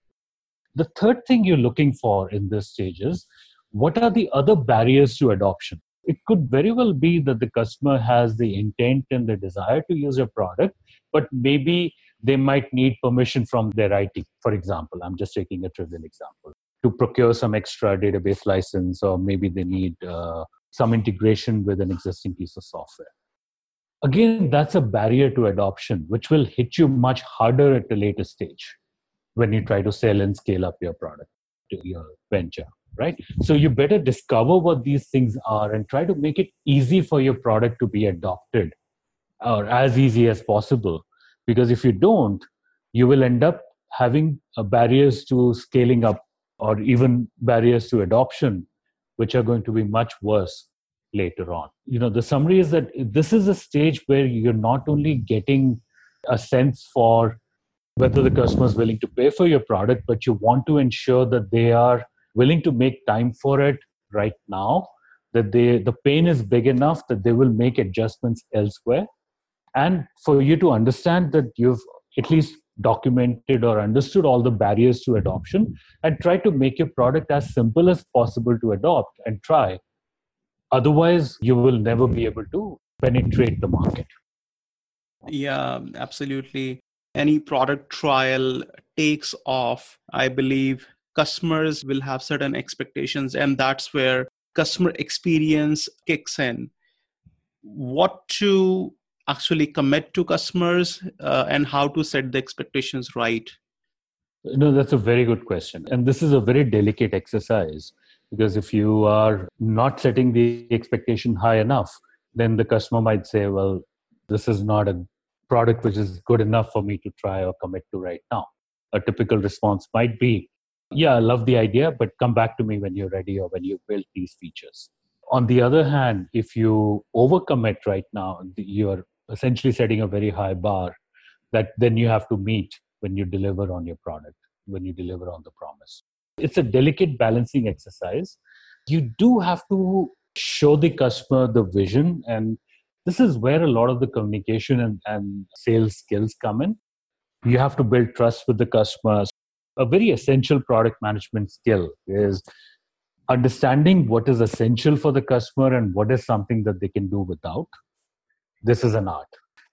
The 0.75 0.88
third 0.96 1.25
thing 1.26 1.44
you're 1.44 1.56
looking 1.56 1.92
for 1.94 2.30
in 2.30 2.48
this 2.50 2.68
stage 2.68 3.00
is 3.00 3.26
what 3.70 3.98
are 3.98 4.10
the 4.10 4.28
other 4.32 4.54
barriers 4.54 5.16
to 5.18 5.30
adoption? 5.30 5.80
it 6.06 6.16
could 6.26 6.48
very 6.48 6.70
well 6.70 6.92
be 6.92 7.18
that 7.20 7.40
the 7.40 7.50
customer 7.50 7.98
has 7.98 8.36
the 8.36 8.58
intent 8.58 9.04
and 9.10 9.28
the 9.28 9.36
desire 9.36 9.82
to 9.90 9.96
use 9.96 10.16
your 10.16 10.28
product, 10.28 10.76
but 11.12 11.28
maybe 11.32 11.94
they 12.22 12.36
might 12.36 12.72
need 12.72 12.96
permission 13.02 13.44
from 13.44 13.70
their 13.70 13.92
IT. 13.92 14.25
For 14.40 14.52
example, 14.52 15.00
I'm 15.02 15.16
just 15.16 15.34
taking 15.34 15.64
a 15.64 15.68
trivial 15.68 16.04
example 16.04 16.52
to 16.82 16.90
procure 16.90 17.34
some 17.34 17.54
extra 17.54 17.98
database 17.98 18.46
license, 18.46 19.02
or 19.02 19.18
maybe 19.18 19.48
they 19.48 19.64
need 19.64 19.96
uh, 20.04 20.44
some 20.70 20.94
integration 20.94 21.64
with 21.64 21.80
an 21.80 21.90
existing 21.90 22.34
piece 22.34 22.56
of 22.56 22.64
software. 22.64 23.08
Again, 24.05 24.50
that's 24.50 24.75
a 24.75 24.81
barrier 24.81 25.31
to 25.31 25.47
adoption, 25.47 26.05
which 26.09 26.31
will 26.31 26.45
hit 26.45 26.79
you 26.79 26.87
much 26.88 27.23
harder 27.23 27.75
at 27.75 27.91
a 27.91 27.97
later 27.97 28.25
stage 28.25 28.76
when 29.35 29.53
you 29.53 29.65
try 29.65 29.83
to 29.83 29.93
sell 29.93 30.21
and 30.21 30.37
scale 30.37 30.65
up 30.65 30.76
your 30.81 30.93
product 30.95 31.31
to 31.71 31.79
your 31.83 32.07
venture 32.31 32.67
right? 32.99 33.19
So 33.43 33.55
you 33.55 33.71
better 33.71 33.99
discover 33.99 34.59
what 34.59 34.85
these 34.85 35.09
things 35.09 35.37
are 35.47 35.73
and 35.73 35.88
try 35.88 36.05
to 36.05 36.15
make 36.15 36.38
it 36.38 36.49
easy 36.65 37.00
for 37.00 37.21
your 37.21 37.35
product 37.35 37.79
to 37.81 37.87
be 37.87 38.07
adopted 38.07 38.73
or 39.45 39.67
as 39.67 39.99
easy 39.99 40.29
as 40.29 40.43
possible. 40.43 41.05
Because 41.47 41.71
if 41.71 41.85
you 41.85 41.93
don't, 41.93 42.45
you 42.93 43.07
will 43.07 43.23
end 43.23 43.45
up 43.45 43.62
having 43.93 44.41
uh, 44.57 44.62
barriers 44.62 45.25
to 45.26 45.55
scaling 45.55 46.05
up 46.05 46.23
or 46.59 46.81
even 46.81 47.31
barriers 47.38 47.88
to 47.91 48.00
adoption, 48.00 48.67
which 49.17 49.35
are 49.35 49.43
going 49.43 49.62
to 49.62 49.73
be 49.73 49.85
much 49.85 50.15
worse 50.23 50.69
later 51.14 51.52
on. 51.52 51.68
You 51.86 51.98
know, 51.98 52.10
the 52.10 52.22
summary 52.22 52.58
is 52.58 52.70
that 52.70 52.90
this 52.96 53.32
is 53.32 53.48
a 53.48 53.54
stage 53.54 54.02
where 54.06 54.26
you're 54.26 54.52
not 54.52 54.88
only 54.88 55.14
getting 55.14 55.80
a 56.28 56.38
sense 56.38 56.88
for 56.92 57.38
whether 57.95 58.23
the 58.23 58.30
customer 58.30 58.66
is 58.66 58.75
willing 58.75 58.99
to 59.00 59.08
pay 59.08 59.30
for 59.30 59.47
your 59.47 59.60
product, 59.60 60.04
but 60.06 60.26
you 60.26 60.34
want 60.34 60.66
to 60.66 60.78
ensure 60.78 61.25
that 61.26 61.50
they 61.50 61.73
are 61.73 62.04
willing 62.34 62.62
to 62.62 62.73
make 62.73 63.06
time 63.06 63.32
for 63.32 63.60
it 63.60 63.78
right 64.12 64.34
now 64.49 64.86
that 65.36 65.52
they 65.52 65.78
the 65.78 65.97
pain 66.08 66.26
is 66.26 66.42
big 66.42 66.66
enough 66.66 67.00
that 67.08 67.23
they 67.25 67.32
will 67.32 67.54
make 67.62 67.78
adjustments 67.78 68.45
elsewhere 68.54 69.06
and 69.75 70.04
for 70.25 70.40
you 70.42 70.56
to 70.56 70.71
understand 70.71 71.32
that 71.32 71.50
you've 71.56 71.84
at 72.19 72.30
least 72.30 72.56
documented 72.80 73.64
or 73.64 73.80
understood 73.80 74.25
all 74.30 74.42
the 74.42 74.56
barriers 74.62 75.00
to 75.02 75.16
adoption 75.16 75.75
and 76.02 76.19
try 76.21 76.36
to 76.36 76.50
make 76.50 76.78
your 76.78 76.88
product 77.00 77.30
as 77.30 77.52
simple 77.58 77.90
as 77.95 78.04
possible 78.14 78.58
to 78.62 78.73
adopt 78.73 79.21
and 79.26 79.42
try 79.42 79.78
otherwise 80.73 81.37
you 81.41 81.55
will 81.55 81.79
never 81.79 82.07
be 82.07 82.25
able 82.25 82.45
to 82.52 82.79
penetrate 83.02 83.61
the 83.61 83.69
market. 83.69 84.07
Yeah 85.29 85.81
absolutely. 85.95 86.81
Any 87.15 87.39
product 87.39 87.91
trial 87.91 88.63
takes 88.97 89.35
off 89.45 89.99
i 90.13 90.26
believe 90.29 90.87
customers 91.15 91.85
will 91.85 92.00
have 92.00 92.23
certain 92.23 92.55
expectations 92.55 93.35
and 93.35 93.59
that's 93.59 93.93
where 93.93 94.29
customer 94.55 94.93
experience 94.99 95.89
kicks 96.07 96.39
in. 96.39 96.71
What 97.63 98.26
to 98.41 98.95
actually 99.29 99.67
commit 99.67 100.15
to 100.15 100.25
customers 100.25 101.02
uh, 101.21 101.47
and 101.49 101.67
how 101.67 101.89
to 101.89 102.05
set 102.05 102.33
the 102.33 102.39
expectations 102.39 103.17
right? 103.17 103.50
No 104.45 104.73
that's 104.73 104.93
a 104.93 104.97
very 104.97 105.25
good 105.25 105.45
question. 105.45 105.87
And 105.91 106.07
this 106.07 106.23
is 106.23 106.33
a 106.33 106.41
very 106.41 106.65
delicate 106.65 107.15
exercise 107.15 107.93
because 108.30 108.56
if 108.56 108.73
you 108.73 109.04
are 109.04 109.49
not 109.60 110.00
setting 110.00 110.32
the 110.32 110.67
expectation 110.71 111.34
high 111.34 111.58
enough 111.58 111.93
then 112.34 112.56
the 112.56 112.65
customer 112.65 113.00
might 113.00 113.26
say 113.26 113.47
well 113.47 113.80
this 114.28 114.49
is 114.49 114.62
not 114.62 114.89
a 114.89 115.04
product 115.49 115.84
which 115.84 115.97
is 115.97 116.21
good 116.26 116.41
enough 116.41 116.71
for 116.73 116.82
me 116.82 116.99
to 116.99 117.10
try 117.19 117.45
or 117.45 117.54
commit 117.62 117.84
to 117.93 117.99
right 117.99 118.21
now 118.32 118.45
a 118.93 119.00
typical 119.00 119.39
response 119.39 119.89
might 119.95 120.19
be 120.19 120.49
yeah, 120.93 121.15
I 121.15 121.19
love 121.19 121.47
the 121.47 121.56
idea, 121.56 121.91
but 121.91 122.10
come 122.19 122.34
back 122.34 122.56
to 122.58 122.65
me 122.65 122.78
when 122.78 122.95
you're 122.95 123.08
ready 123.08 123.39
or 123.39 123.49
when 123.49 123.65
you 123.65 123.80
build 123.89 124.04
these 124.15 124.36
features. 124.41 124.91
On 125.32 125.47
the 125.47 125.60
other 125.60 125.82
hand, 125.82 126.28
if 126.32 126.54
you 126.54 127.04
overcommit 127.15 127.78
right 127.86 128.04
now, 128.12 128.41
you're 128.56 129.04
essentially 129.30 129.73
setting 129.73 130.00
a 130.00 130.06
very 130.06 130.30
high 130.30 130.54
bar 130.54 130.95
that 131.52 131.71
then 131.78 131.97
you 131.97 132.06
have 132.06 132.28
to 132.28 132.36
meet 132.36 132.78
when 133.00 133.17
you 133.17 133.25
deliver 133.25 133.73
on 133.73 133.84
your 133.86 133.97
product, 133.97 134.36
when 134.67 134.84
you 134.84 134.93
deliver 134.93 135.28
on 135.30 135.43
the 135.45 135.50
promise. 135.50 136.04
It's 136.38 136.58
a 136.58 136.62
delicate 136.62 137.18
balancing 137.18 137.68
exercise. 137.68 138.36
You 138.86 139.00
do 139.00 139.40
have 139.40 139.62
to 139.70 140.10
show 140.36 140.76
the 140.76 140.90
customer 140.90 141.50
the 141.50 141.62
vision, 141.62 142.22
and 142.26 142.58
this 143.04 143.20
is 143.20 143.38
where 143.38 143.62
a 143.62 143.70
lot 143.70 143.88
of 143.88 144.00
the 144.00 144.06
communication 144.06 144.80
and, 144.80 145.00
and 145.06 145.46
sales 145.54 145.96
skills 145.96 146.34
come 146.40 146.60
in. 146.60 146.76
You 147.44 147.58
have 147.58 147.76
to 147.76 147.84
build 147.84 148.14
trust 148.14 148.44
with 148.46 148.58
the 148.58 148.66
customer 148.66 149.25
a 149.76 149.84
very 149.84 150.10
essential 150.10 150.60
product 150.60 150.96
management 151.02 151.50
skill 151.50 151.90
is 152.06 152.42
understanding 153.28 154.06
what 154.06 154.28
is 154.28 154.40
essential 154.40 154.96
for 154.96 155.12
the 155.12 155.22
customer 155.22 155.76
and 155.76 155.94
what 155.94 156.10
is 156.10 156.25
something 156.25 156.64
that 156.64 156.80
they 156.80 156.88
can 156.88 157.08
do 157.08 157.20
without. 157.20 157.68
This 158.62 158.84
is 158.84 158.94
an 158.94 159.08
art. 159.08 159.28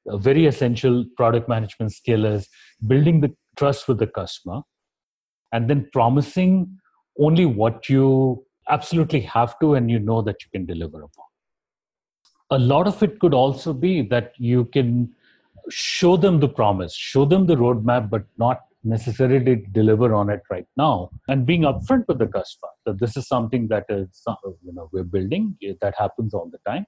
A 0.07 0.17
very 0.17 0.45
essential 0.45 1.05
product 1.15 1.47
management 1.47 1.93
skill 1.93 2.25
is 2.25 2.49
building 2.85 3.21
the 3.21 3.33
trust 3.57 3.87
with 3.87 3.99
the 3.99 4.07
customer 4.07 4.61
and 5.53 5.69
then 5.69 5.87
promising 5.93 6.77
only 7.19 7.45
what 7.45 7.87
you 7.87 8.45
absolutely 8.69 9.21
have 9.21 9.57
to 9.59 9.75
and 9.75 9.89
you 9.89 9.99
know 9.99 10.21
that 10.21 10.37
you 10.43 10.49
can 10.51 10.65
deliver 10.65 10.97
upon. 10.97 11.25
A 12.49 12.59
lot 12.59 12.87
of 12.87 13.01
it 13.01 13.19
could 13.19 13.33
also 13.33 13.73
be 13.73 14.01
that 14.03 14.33
you 14.37 14.65
can 14.65 15.13
show 15.69 16.17
them 16.17 16.39
the 16.39 16.49
promise, 16.49 16.95
show 16.95 17.23
them 17.25 17.45
the 17.47 17.55
roadmap, 17.55 18.09
but 18.09 18.23
not 18.37 18.61
necessarily 18.83 19.65
deliver 19.71 20.13
on 20.13 20.29
it 20.29 20.41
right 20.49 20.65
now. 20.75 21.09
And 21.29 21.45
being 21.45 21.61
upfront 21.61 22.07
with 22.07 22.19
the 22.19 22.27
customer 22.27 22.69
that 22.85 22.99
this 22.99 23.15
is 23.15 23.27
something 23.27 23.69
that 23.69 23.85
is 23.87 24.21
uh, 24.27 24.35
you 24.61 24.73
know 24.73 24.89
we're 24.91 25.03
building 25.03 25.55
that 25.81 25.93
happens 25.97 26.33
all 26.33 26.49
the 26.51 26.59
time. 26.69 26.85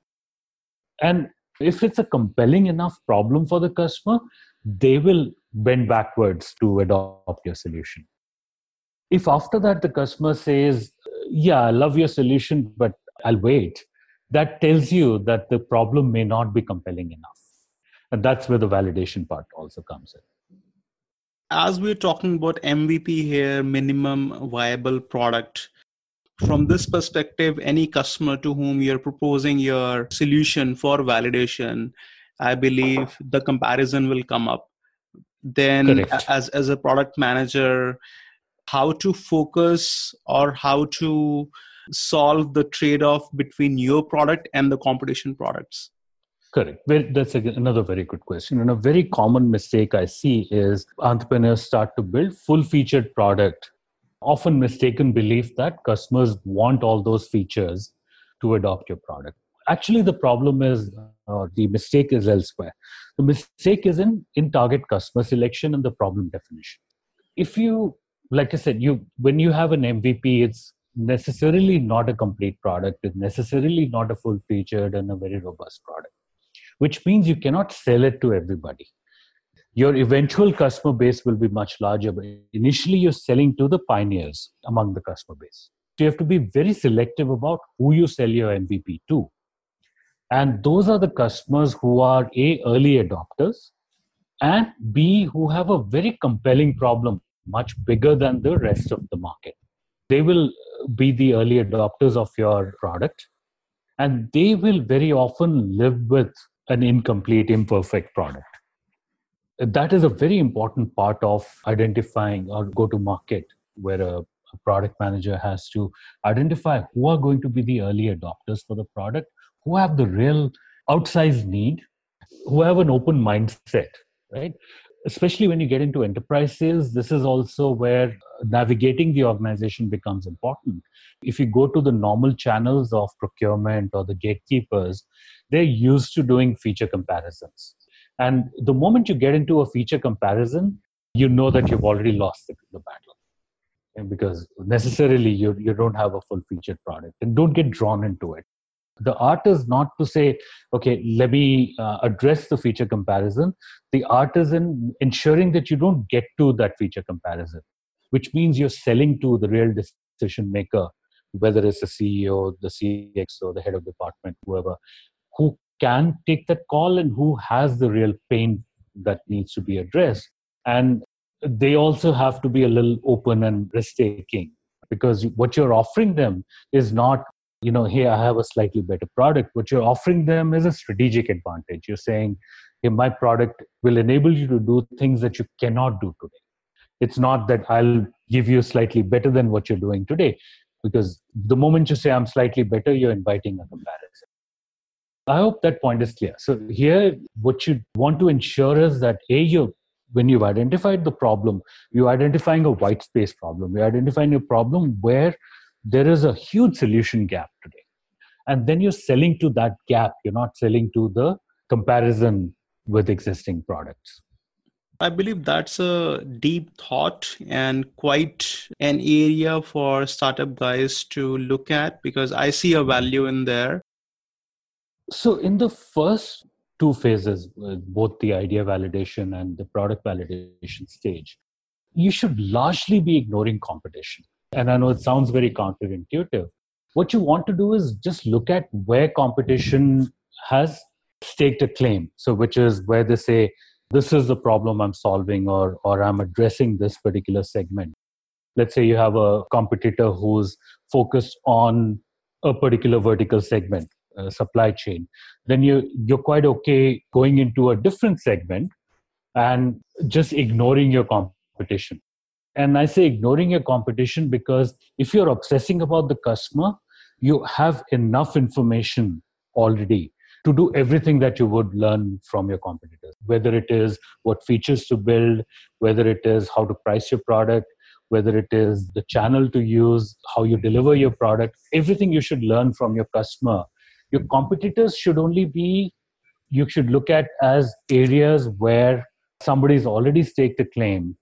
And 1.01 1.30
if 1.60 1.84
it's 1.84 1.99
a 1.99 2.04
compelling 2.04 2.65
enough 2.67 2.97
problem 3.06 3.45
for 3.45 3.60
the 3.60 3.69
customer 3.69 4.19
they 4.65 4.97
will 4.97 5.30
bend 5.54 5.88
backwards 5.88 6.54
to 6.60 6.80
adopt 6.80 7.45
your 7.45 7.56
solution 7.56 8.06
if 9.17 9.28
after 9.28 9.60
that 9.65 9.82
the 9.82 9.89
customer 9.97 10.34
says 10.34 10.91
yeah 11.30 11.62
i 11.62 11.71
love 11.71 11.97
your 11.97 12.08
solution 12.08 12.63
but 12.84 12.93
i'll 13.23 13.43
wait 13.49 13.84
that 14.32 14.60
tells 14.62 14.91
you 14.91 15.19
that 15.30 15.49
the 15.49 15.60
problem 15.60 16.12
may 16.12 16.23
not 16.23 16.54
be 16.54 16.62
compelling 16.62 17.12
enough 17.12 17.41
and 18.12 18.23
that's 18.23 18.49
where 18.49 18.58
the 18.58 18.71
validation 18.78 19.28
part 19.28 19.45
also 19.56 19.82
comes 19.82 20.15
in 20.15 20.21
as 21.51 21.80
we're 21.80 21.95
talking 21.95 22.36
about 22.36 22.62
MVP 22.63 23.23
here, 23.23 23.63
minimum 23.63 24.49
viable 24.49 24.99
product, 24.99 25.69
from 26.45 26.67
this 26.67 26.86
perspective, 26.86 27.60
any 27.60 27.88
customer 27.88 28.36
to 28.38 28.54
whom 28.54 28.82
you're 28.82 28.99
proposing 28.99 29.60
your 29.60 30.08
solution 30.12 30.75
for 30.75 30.97
validation, 30.97 31.93
I 32.39 32.56
believe 32.56 33.15
the 33.21 33.39
comparison 33.39 34.10
will 34.10 34.23
come 34.23 34.49
up. 34.49 34.69
Then, 35.43 35.88
Correct. 35.88 36.25
as 36.28 36.49
as 36.49 36.69
a 36.69 36.75
product 36.75 37.17
manager, 37.17 37.99
how 38.67 38.91
to 38.93 39.13
focus 39.13 40.13
or 40.25 40.54
how 40.54 40.86
to 40.86 41.49
solve 41.91 42.54
the 42.54 42.63
trade 42.63 43.04
off 43.04 43.30
between 43.36 43.78
your 43.78 44.04
product 44.04 44.47
and 44.54 44.71
the 44.71 44.78
competition 44.78 45.36
products? 45.36 45.91
Correct. 46.54 46.80
That's 46.88 47.36
another 47.36 47.84
very 47.84 48.06
good 48.06 48.21
question. 48.21 48.62
And 48.62 48.71
a 48.71 48.75
very 48.75 49.04
common 49.04 49.51
mistake 49.51 49.93
I 49.93 50.06
see 50.06 50.47
is 50.51 50.86
entrepreneurs 50.99 51.62
start 51.62 51.89
to 51.97 52.01
build 52.01 52.38
full 52.38 52.63
featured 52.63 53.13
product, 53.13 53.71
often 54.21 54.60
mistaken 54.60 55.12
belief 55.12 55.56
that 55.58 55.84
customers 55.86 56.38
want 56.45 56.82
all 56.82 57.04
those 57.04 57.28
features 57.28 57.91
to 58.41 58.56
adopt 58.56 58.89
your 58.89 58.97
product. 58.97 59.38
Actually, 59.67 60.01
the 60.01 60.13
problem 60.13 60.62
is, 60.62 60.95
or 61.28 61.51
the 61.56 61.67
mistake 61.67 62.13
is 62.13 62.28
elsewhere. 62.28 62.73
The 63.17 63.23
mistake 63.23 63.86
is 63.86 63.99
in, 63.99 64.25
in 64.36 64.51
target 64.51 64.88
customer 64.88 65.23
selection 65.23 65.73
and 65.73 65.84
the 65.84 65.91
problem 65.91 66.30
definition. 66.30 66.80
If 67.36 67.58
you, 67.58 67.97
like 68.31 68.53
I 68.53 68.57
said, 68.57 68.81
you 68.81 69.05
when 69.17 69.39
you 69.39 69.51
have 69.51 69.71
an 69.71 69.81
MVP, 69.81 70.43
it's 70.43 70.73
necessarily 70.95 71.79
not 71.79 72.09
a 72.09 72.13
complete 72.13 72.59
product, 72.61 72.99
it's 73.03 73.15
necessarily 73.15 73.88
not 73.88 74.11
a 74.11 74.15
full 74.15 74.39
featured 74.47 74.95
and 74.95 75.11
a 75.11 75.15
very 75.15 75.38
robust 75.39 75.83
product 75.83 76.13
which 76.77 77.05
means 77.05 77.27
you 77.27 77.35
cannot 77.35 77.71
sell 77.71 78.03
it 78.03 78.21
to 78.21 78.33
everybody. 78.33 78.88
Your 79.73 79.95
eventual 79.95 80.53
customer 80.53 80.93
base 80.93 81.25
will 81.25 81.35
be 81.35 81.47
much 81.49 81.75
larger, 81.81 82.11
but 82.11 82.25
initially 82.53 82.97
you're 82.97 83.11
selling 83.11 83.55
to 83.57 83.67
the 83.67 83.79
pioneers 83.79 84.51
among 84.65 84.93
the 84.93 85.01
customer 85.01 85.38
base. 85.39 85.69
So 85.97 86.03
you 86.03 86.09
have 86.09 86.17
to 86.17 86.23
be 86.23 86.38
very 86.38 86.73
selective 86.73 87.29
about 87.29 87.59
who 87.77 87.93
you 87.93 88.07
sell 88.07 88.29
your 88.29 88.57
MVP 88.57 89.01
to. 89.09 89.29
And 90.31 90.63
those 90.63 90.89
are 90.89 90.99
the 90.99 91.09
customers 91.09 91.73
who 91.73 91.99
are 91.99 92.29
A, 92.35 92.61
early 92.65 93.03
adopters, 93.03 93.71
and 94.41 94.67
B, 94.91 95.25
who 95.25 95.49
have 95.49 95.69
a 95.69 95.83
very 95.83 96.17
compelling 96.21 96.75
problem, 96.75 97.21
much 97.47 97.73
bigger 97.86 98.15
than 98.15 98.41
the 98.41 98.58
rest 98.58 98.91
of 98.91 99.01
the 99.12 99.17
market. 99.17 99.55
They 100.10 100.21
will 100.21 100.51
be 100.93 101.12
the 101.12 101.34
early 101.34 101.63
adopters 101.63 102.15
of 102.15 102.29
your 102.38 102.75
product, 102.79 103.27
and 103.97 104.29
they 104.34 104.55
will 104.55 104.81
very 104.81 105.12
often 105.12 105.77
live 105.77 105.99
with 106.10 106.34
an 106.69 106.84
incomplete, 106.84 107.49
imperfect 107.49 108.13
product. 108.13 108.45
That 109.60 109.93
is 109.93 110.03
a 110.03 110.10
very 110.10 110.38
important 110.38 110.95
part 110.95 111.17
of 111.23 111.45
identifying 111.65 112.49
or 112.49 112.65
go 112.65 112.88
to 112.88 112.99
market, 112.99 113.45
where 113.75 114.01
a, 114.01 114.17
a 114.19 114.58
product 114.63 114.95
manager 114.99 115.38
has 115.38 115.69
to 115.69 115.91
identify 116.25 116.81
who 116.93 117.08
are 117.08 117.17
going 117.17 117.41
to 117.41 117.49
be 117.49 117.62
the 117.62 117.81
early 117.81 118.15
adopters 118.15 118.65
for 118.67 118.75
the 118.75 118.86
product, 118.93 119.27
who 119.63 119.77
have 119.77 119.97
the 119.97 120.05
real 120.05 120.51
outsized 120.89 121.45
need, 121.45 121.81
who 122.45 122.62
have 122.62 122.77
an 122.79 122.89
open 122.89 123.17
mindset, 123.17 123.89
right? 124.31 124.53
Especially 125.06 125.48
when 125.48 125.60
you 125.60 125.68
get 125.68 125.82
into 125.82 126.04
enterprise 126.04 126.58
sales, 126.58 126.94
this 126.94 127.12
is 127.12 127.24
also 127.24 127.70
where 127.70 128.10
uh, 128.10 128.44
navigating 128.46 129.13
the 129.13 129.24
organization 129.24 129.88
becomes 129.88 130.26
important. 130.26 130.82
If 131.22 131.39
you 131.39 131.46
go 131.46 131.68
to 131.68 131.82
the 131.82 131.91
normal 131.91 132.34
channels 132.34 132.91
of 132.91 133.10
procurement 133.20 133.91
or 133.94 134.04
the 134.04 134.15
gatekeepers, 134.15 135.06
they're 135.52 135.62
used 135.62 136.13
to 136.15 136.24
doing 136.24 136.56
feature 136.56 136.88
comparisons. 136.88 137.76
And 138.18 138.46
the 138.58 138.74
moment 138.74 139.08
you 139.08 139.15
get 139.15 139.36
into 139.36 139.62
a 139.62 139.65
feature 139.65 140.00
comparison, 140.00 140.80
you 141.13 141.30
know 141.30 141.52
that 141.52 141.70
you've 141.70 141.84
already 141.84 142.13
lost 142.13 142.48
the, 142.48 142.56
the 142.72 142.80
battle. 142.80 143.18
And 143.96 144.10
because 144.10 144.48
necessarily 144.58 145.30
you, 145.30 145.56
you 145.58 145.74
don't 145.74 145.94
have 145.96 146.15
a 146.15 146.22
full 146.22 146.41
featured 146.50 146.80
product 146.86 147.13
and 147.22 147.36
don't 147.36 147.54
get 147.54 147.72
drawn 147.72 148.04
into 148.04 148.34
it. 148.34 148.46
The 148.99 149.13
art 149.15 149.41
is 149.45 149.67
not 149.67 149.89
to 149.99 150.05
say, 150.05 150.39
okay, 150.73 151.03
let 151.05 151.31
me 151.31 151.75
uh, 151.77 151.97
address 152.01 152.47
the 152.47 152.58
feature 152.58 152.86
comparison. 152.86 153.53
The 153.91 154.03
art 154.05 154.38
is 154.38 154.53
in 154.53 154.93
ensuring 155.01 155.51
that 155.51 155.69
you 155.69 155.77
don't 155.77 156.08
get 156.10 156.23
to 156.38 156.53
that 156.53 156.77
feature 156.77 157.03
comparison, 157.03 157.62
which 158.12 158.34
means 158.34 158.58
you're 158.58 158.69
selling 158.69 159.19
to 159.19 159.38
the 159.38 159.49
real 159.49 159.73
decision 159.73 160.51
maker, 160.51 160.88
whether 161.34 161.65
it's 161.65 161.81
the 161.81 161.88
CEO, 161.88 162.53
the 162.62 162.69
CX, 162.69 163.41
or 163.41 163.53
the 163.53 163.62
head 163.62 163.73
of 163.73 163.84
department, 163.84 164.38
whoever, 164.45 164.75
who 165.38 165.58
can 165.81 166.17
take 166.25 166.47
that 166.47 166.62
call 166.69 166.97
and 166.97 167.13
who 167.13 167.36
has 167.36 167.79
the 167.79 167.91
real 167.91 168.13
pain 168.29 168.63
that 169.03 169.19
needs 169.27 169.51
to 169.53 169.62
be 169.62 169.77
addressed. 169.77 170.29
And 170.65 171.03
they 171.45 171.75
also 171.75 172.13
have 172.13 172.41
to 172.41 172.49
be 172.49 172.63
a 172.63 172.69
little 172.69 172.97
open 173.05 173.43
and 173.43 173.69
risk 173.73 173.95
taking 173.97 174.51
because 174.89 175.25
what 175.36 175.58
you're 175.58 175.73
offering 175.73 176.15
them 176.15 176.45
is 176.71 176.93
not 176.93 177.23
you 177.65 177.71
know 177.75 177.86
hey 177.93 178.06
i 178.13 178.17
have 178.23 178.38
a 178.41 178.43
slightly 178.47 178.82
better 178.89 179.08
product 179.19 179.49
what 179.60 179.71
you're 179.71 179.88
offering 179.91 180.25
them 180.25 180.54
is 180.54 180.65
a 180.65 180.71
strategic 180.71 181.30
advantage. 181.30 181.88
You're 181.88 182.04
saying 182.10 182.38
hey 182.82 182.89
my 182.89 183.10
product 183.10 183.63
will 183.82 183.97
enable 183.97 184.38
you 184.41 184.47
to 184.47 184.60
do 184.60 184.75
things 184.99 185.21
that 185.21 185.39
you 185.39 185.45
cannot 185.60 186.01
do 186.01 186.13
today. 186.21 186.43
It's 187.01 187.17
not 187.28 187.47
that 187.47 187.71
i'll 187.78 188.06
give 188.36 188.51
you 188.56 188.62
slightly 188.62 189.01
better 189.15 189.32
than 189.38 189.49
what 189.56 189.69
you're 189.69 189.86
doing 189.88 190.06
today 190.12 190.38
because 190.84 191.19
the 191.54 191.58
moment 191.63 191.89
you 191.89 191.97
say 192.04 192.12
i'm 192.17 192.28
slightly 192.36 192.67
better 192.75 192.93
you're 192.93 193.17
inviting 193.19 193.60
a 193.60 193.67
comparison. 193.67 194.30
I 195.28 195.38
hope 195.38 195.63
that 195.63 195.82
point 195.82 196.04
is 196.04 196.13
clear. 196.13 196.36
So 196.38 196.60
here 196.69 197.15
what 197.41 197.65
you 197.65 197.82
want 197.95 198.19
to 198.19 198.30
ensure 198.30 198.80
is 198.80 198.99
that 198.99 199.19
a 199.39 199.41
you 199.56 199.65
when 200.13 200.30
you've 200.30 200.47
identified 200.54 201.04
the 201.04 201.12
problem 201.12 201.62
you're 201.91 202.10
identifying 202.10 202.65
a 202.65 202.71
white 202.86 203.04
space 203.04 203.34
problem. 203.34 203.75
You're 203.75 203.88
identifying 203.88 204.36
a 204.36 204.39
problem 204.39 204.97
where 205.01 205.36
there 205.86 206.10
is 206.10 206.24
a 206.26 206.34
huge 206.34 206.78
solution 206.78 207.28
gap 207.28 207.50
today. 207.63 207.84
And 208.48 208.67
then 208.67 208.82
you're 208.82 208.91
selling 208.91 209.38
to 209.39 209.50
that 209.52 209.74
gap. 209.88 210.13
You're 210.24 210.34
not 210.34 210.58
selling 210.58 210.89
to 210.95 211.12
the 211.13 211.38
comparison 211.69 212.56
with 212.88 213.10
existing 213.10 213.63
products. 213.67 214.21
I 215.00 215.10
believe 215.10 215.43
that's 215.43 215.80
a 215.80 216.24
deep 216.39 216.78
thought 216.78 217.36
and 217.48 217.86
quite 217.98 218.67
an 218.80 219.00
area 219.00 219.62
for 219.62 220.08
startup 220.08 220.56
guys 220.56 221.04
to 221.06 221.38
look 221.38 221.69
at 221.69 222.02
because 222.02 222.32
I 222.32 222.50
see 222.50 222.74
a 222.74 222.84
value 222.84 223.26
in 223.26 223.45
there. 223.45 223.82
So, 225.12 225.36
in 225.36 225.58
the 225.58 225.69
first 225.69 226.45
two 226.80 226.93
phases, 226.93 227.50
uh, 227.63 227.76
both 227.76 228.17
the 228.19 228.34
idea 228.34 228.63
validation 228.63 229.39
and 229.39 229.58
the 229.58 229.65
product 229.65 230.06
validation 230.06 230.89
stage, 230.89 231.38
you 231.93 232.10
should 232.10 232.39
largely 232.39 233.02
be 233.02 233.17
ignoring 233.17 233.60
competition 233.60 234.24
and 234.56 234.72
I 234.72 234.78
know 234.78 234.89
it 234.89 235.02
sounds 235.02 235.30
very 235.30 235.52
counterintuitive. 235.52 236.48
What 236.94 237.12
you 237.12 237.20
want 237.20 237.46
to 237.48 237.54
do 237.54 237.74
is 237.74 237.91
just 237.94 238.26
look 238.26 238.50
at 238.50 238.68
where 238.72 239.10
competition 239.10 240.13
has 240.48 240.80
staked 241.22 241.62
a 241.62 241.68
claim. 241.68 242.10
So, 242.15 242.34
which 242.34 242.58
is 242.58 242.82
where 242.86 243.04
they 243.04 243.18
say, 243.18 243.54
this 243.91 244.13
is 244.13 244.28
the 244.28 244.36
problem 244.36 244.82
I'm 244.82 244.94
solving, 244.94 245.48
or, 245.48 245.78
or 245.84 246.02
I'm 246.02 246.20
addressing 246.20 246.78
this 246.78 246.98
particular 246.98 247.44
segment. 247.44 247.94
Let's 248.56 248.74
say 248.74 248.86
you 248.86 248.96
have 248.96 249.15
a 249.15 249.44
competitor 249.52 250.12
who's 250.12 250.58
focused 250.91 251.38
on 251.46 252.00
a 252.44 252.54
particular 252.54 253.00
vertical 253.00 253.41
segment, 253.41 253.89
supply 254.30 254.72
chain. 254.72 255.08
Then 255.46 255.62
you, 255.62 255.89
you're 255.94 256.18
quite 256.18 256.46
okay 256.46 257.04
going 257.13 257.38
into 257.38 257.72
a 257.72 257.76
different 257.76 258.22
segment 258.22 258.72
and 259.36 259.82
just 260.08 260.32
ignoring 260.32 260.91
your 260.91 261.04
competition 261.04 262.02
and 262.56 262.78
i 262.78 262.86
say 262.86 263.06
ignoring 263.06 263.52
your 263.52 263.62
competition 263.62 264.30
because 264.30 264.78
if 264.98 265.13
you're 265.13 265.30
obsessing 265.30 265.82
about 265.82 266.10
the 266.10 266.15
customer 266.15 266.74
you 267.20 267.44
have 267.44 267.84
enough 267.91 268.36
information 268.36 269.22
already 269.56 270.12
to 270.46 270.54
do 270.54 270.72
everything 270.76 271.20
that 271.20 271.39
you 271.39 271.48
would 271.48 271.74
learn 271.74 272.20
from 272.24 272.50
your 272.50 272.60
competitors. 272.60 273.15
Whether 273.26 273.56
it 273.56 273.65
is 273.70 273.98
what 274.22 274.46
features 274.46 274.86
to 274.86 274.98
build 274.98 275.41
whether 275.80 276.08
it 276.08 276.22
is 276.24 276.50
how 276.56 276.65
to 276.65 276.74
price 276.74 277.12
your 277.12 277.22
product 277.26 277.65
whether 278.10 278.38
it 278.38 278.50
is 278.52 278.88
the 278.94 279.04
channel 279.10 279.50
to 279.50 279.60
use 279.60 280.15
how 280.36 280.44
you 280.44 280.58
deliver 280.58 280.94
your 280.96 281.10
product 281.10 281.56
everything 281.74 282.13
you 282.13 282.22
should 282.22 282.44
learn 282.44 282.74
from 282.74 282.96
your 282.96 283.06
customer. 283.06 283.63
Your 284.12 284.24
competitors 284.26 284.96
should 284.96 285.18
only 285.18 285.46
be 285.46 285.94
you 286.52 286.70
should 286.70 286.91
look 286.91 287.10
at 287.10 287.30
as 287.41 287.74
areas 287.91 288.48
where 288.60 289.08
somebody's 289.41 289.88
already 289.88 290.22
staked 290.22 290.60
a 290.60 290.65
claim 290.65 291.18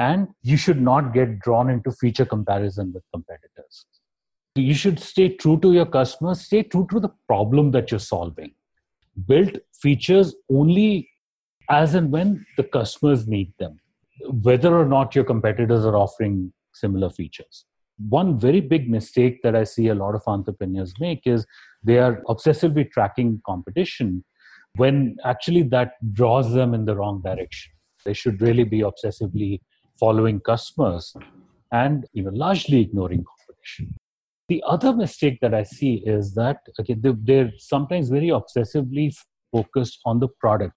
and 0.00 0.28
you 0.42 0.56
should 0.56 0.80
not 0.80 1.12
get 1.14 1.38
drawn 1.40 1.70
into 1.70 1.92
feature 1.92 2.24
comparison 2.24 2.92
with 2.92 3.02
competitors. 3.12 3.84
You 4.54 4.74
should 4.74 4.98
stay 4.98 5.28
true 5.28 5.60
to 5.60 5.72
your 5.72 5.86
customers 5.86 6.40
stay 6.40 6.62
true 6.62 6.86
to 6.90 6.98
the 6.98 7.10
problem 7.28 7.70
that 7.72 7.90
you're 7.90 8.00
solving. 8.00 8.52
Build 9.26 9.58
features 9.80 10.34
only 10.50 11.08
as 11.68 11.94
and 11.94 12.10
when 12.10 12.44
the 12.56 12.64
customers 12.64 13.28
need 13.28 13.52
them 13.58 13.78
whether 14.42 14.76
or 14.76 14.84
not 14.84 15.14
your 15.14 15.24
competitors 15.24 15.84
are 15.84 15.96
offering 15.96 16.52
similar 16.72 17.10
features. 17.10 17.64
One 18.08 18.38
very 18.38 18.60
big 18.60 18.88
mistake 18.90 19.42
that 19.42 19.54
i 19.54 19.64
see 19.64 19.88
a 19.88 19.94
lot 19.94 20.14
of 20.14 20.22
entrepreneurs 20.26 20.94
make 21.00 21.26
is 21.26 21.46
they 21.82 21.98
are 21.98 22.22
obsessively 22.28 22.90
tracking 22.90 23.40
competition 23.46 24.24
when 24.76 25.16
actually 25.24 25.62
that 25.64 25.92
draws 26.12 26.52
them 26.52 26.74
in 26.74 26.84
the 26.84 26.96
wrong 26.96 27.20
direction. 27.22 27.72
They 28.04 28.14
should 28.14 28.40
really 28.40 28.64
be 28.64 28.80
obsessively 28.80 29.60
following 30.02 30.40
customers 30.40 31.14
and 31.70 32.06
you 32.12 32.22
know 32.24 32.30
largely 32.32 32.80
ignoring 32.80 33.24
competition 33.30 33.94
the 34.48 34.62
other 34.66 34.92
mistake 34.92 35.38
that 35.40 35.54
i 35.54 35.62
see 35.62 35.94
is 36.16 36.34
that 36.34 36.58
okay 36.80 36.96
they're 36.98 37.52
sometimes 37.58 38.08
very 38.08 38.30
obsessively 38.40 39.08
focused 39.52 40.00
on 40.04 40.20
the 40.20 40.28
product 40.44 40.74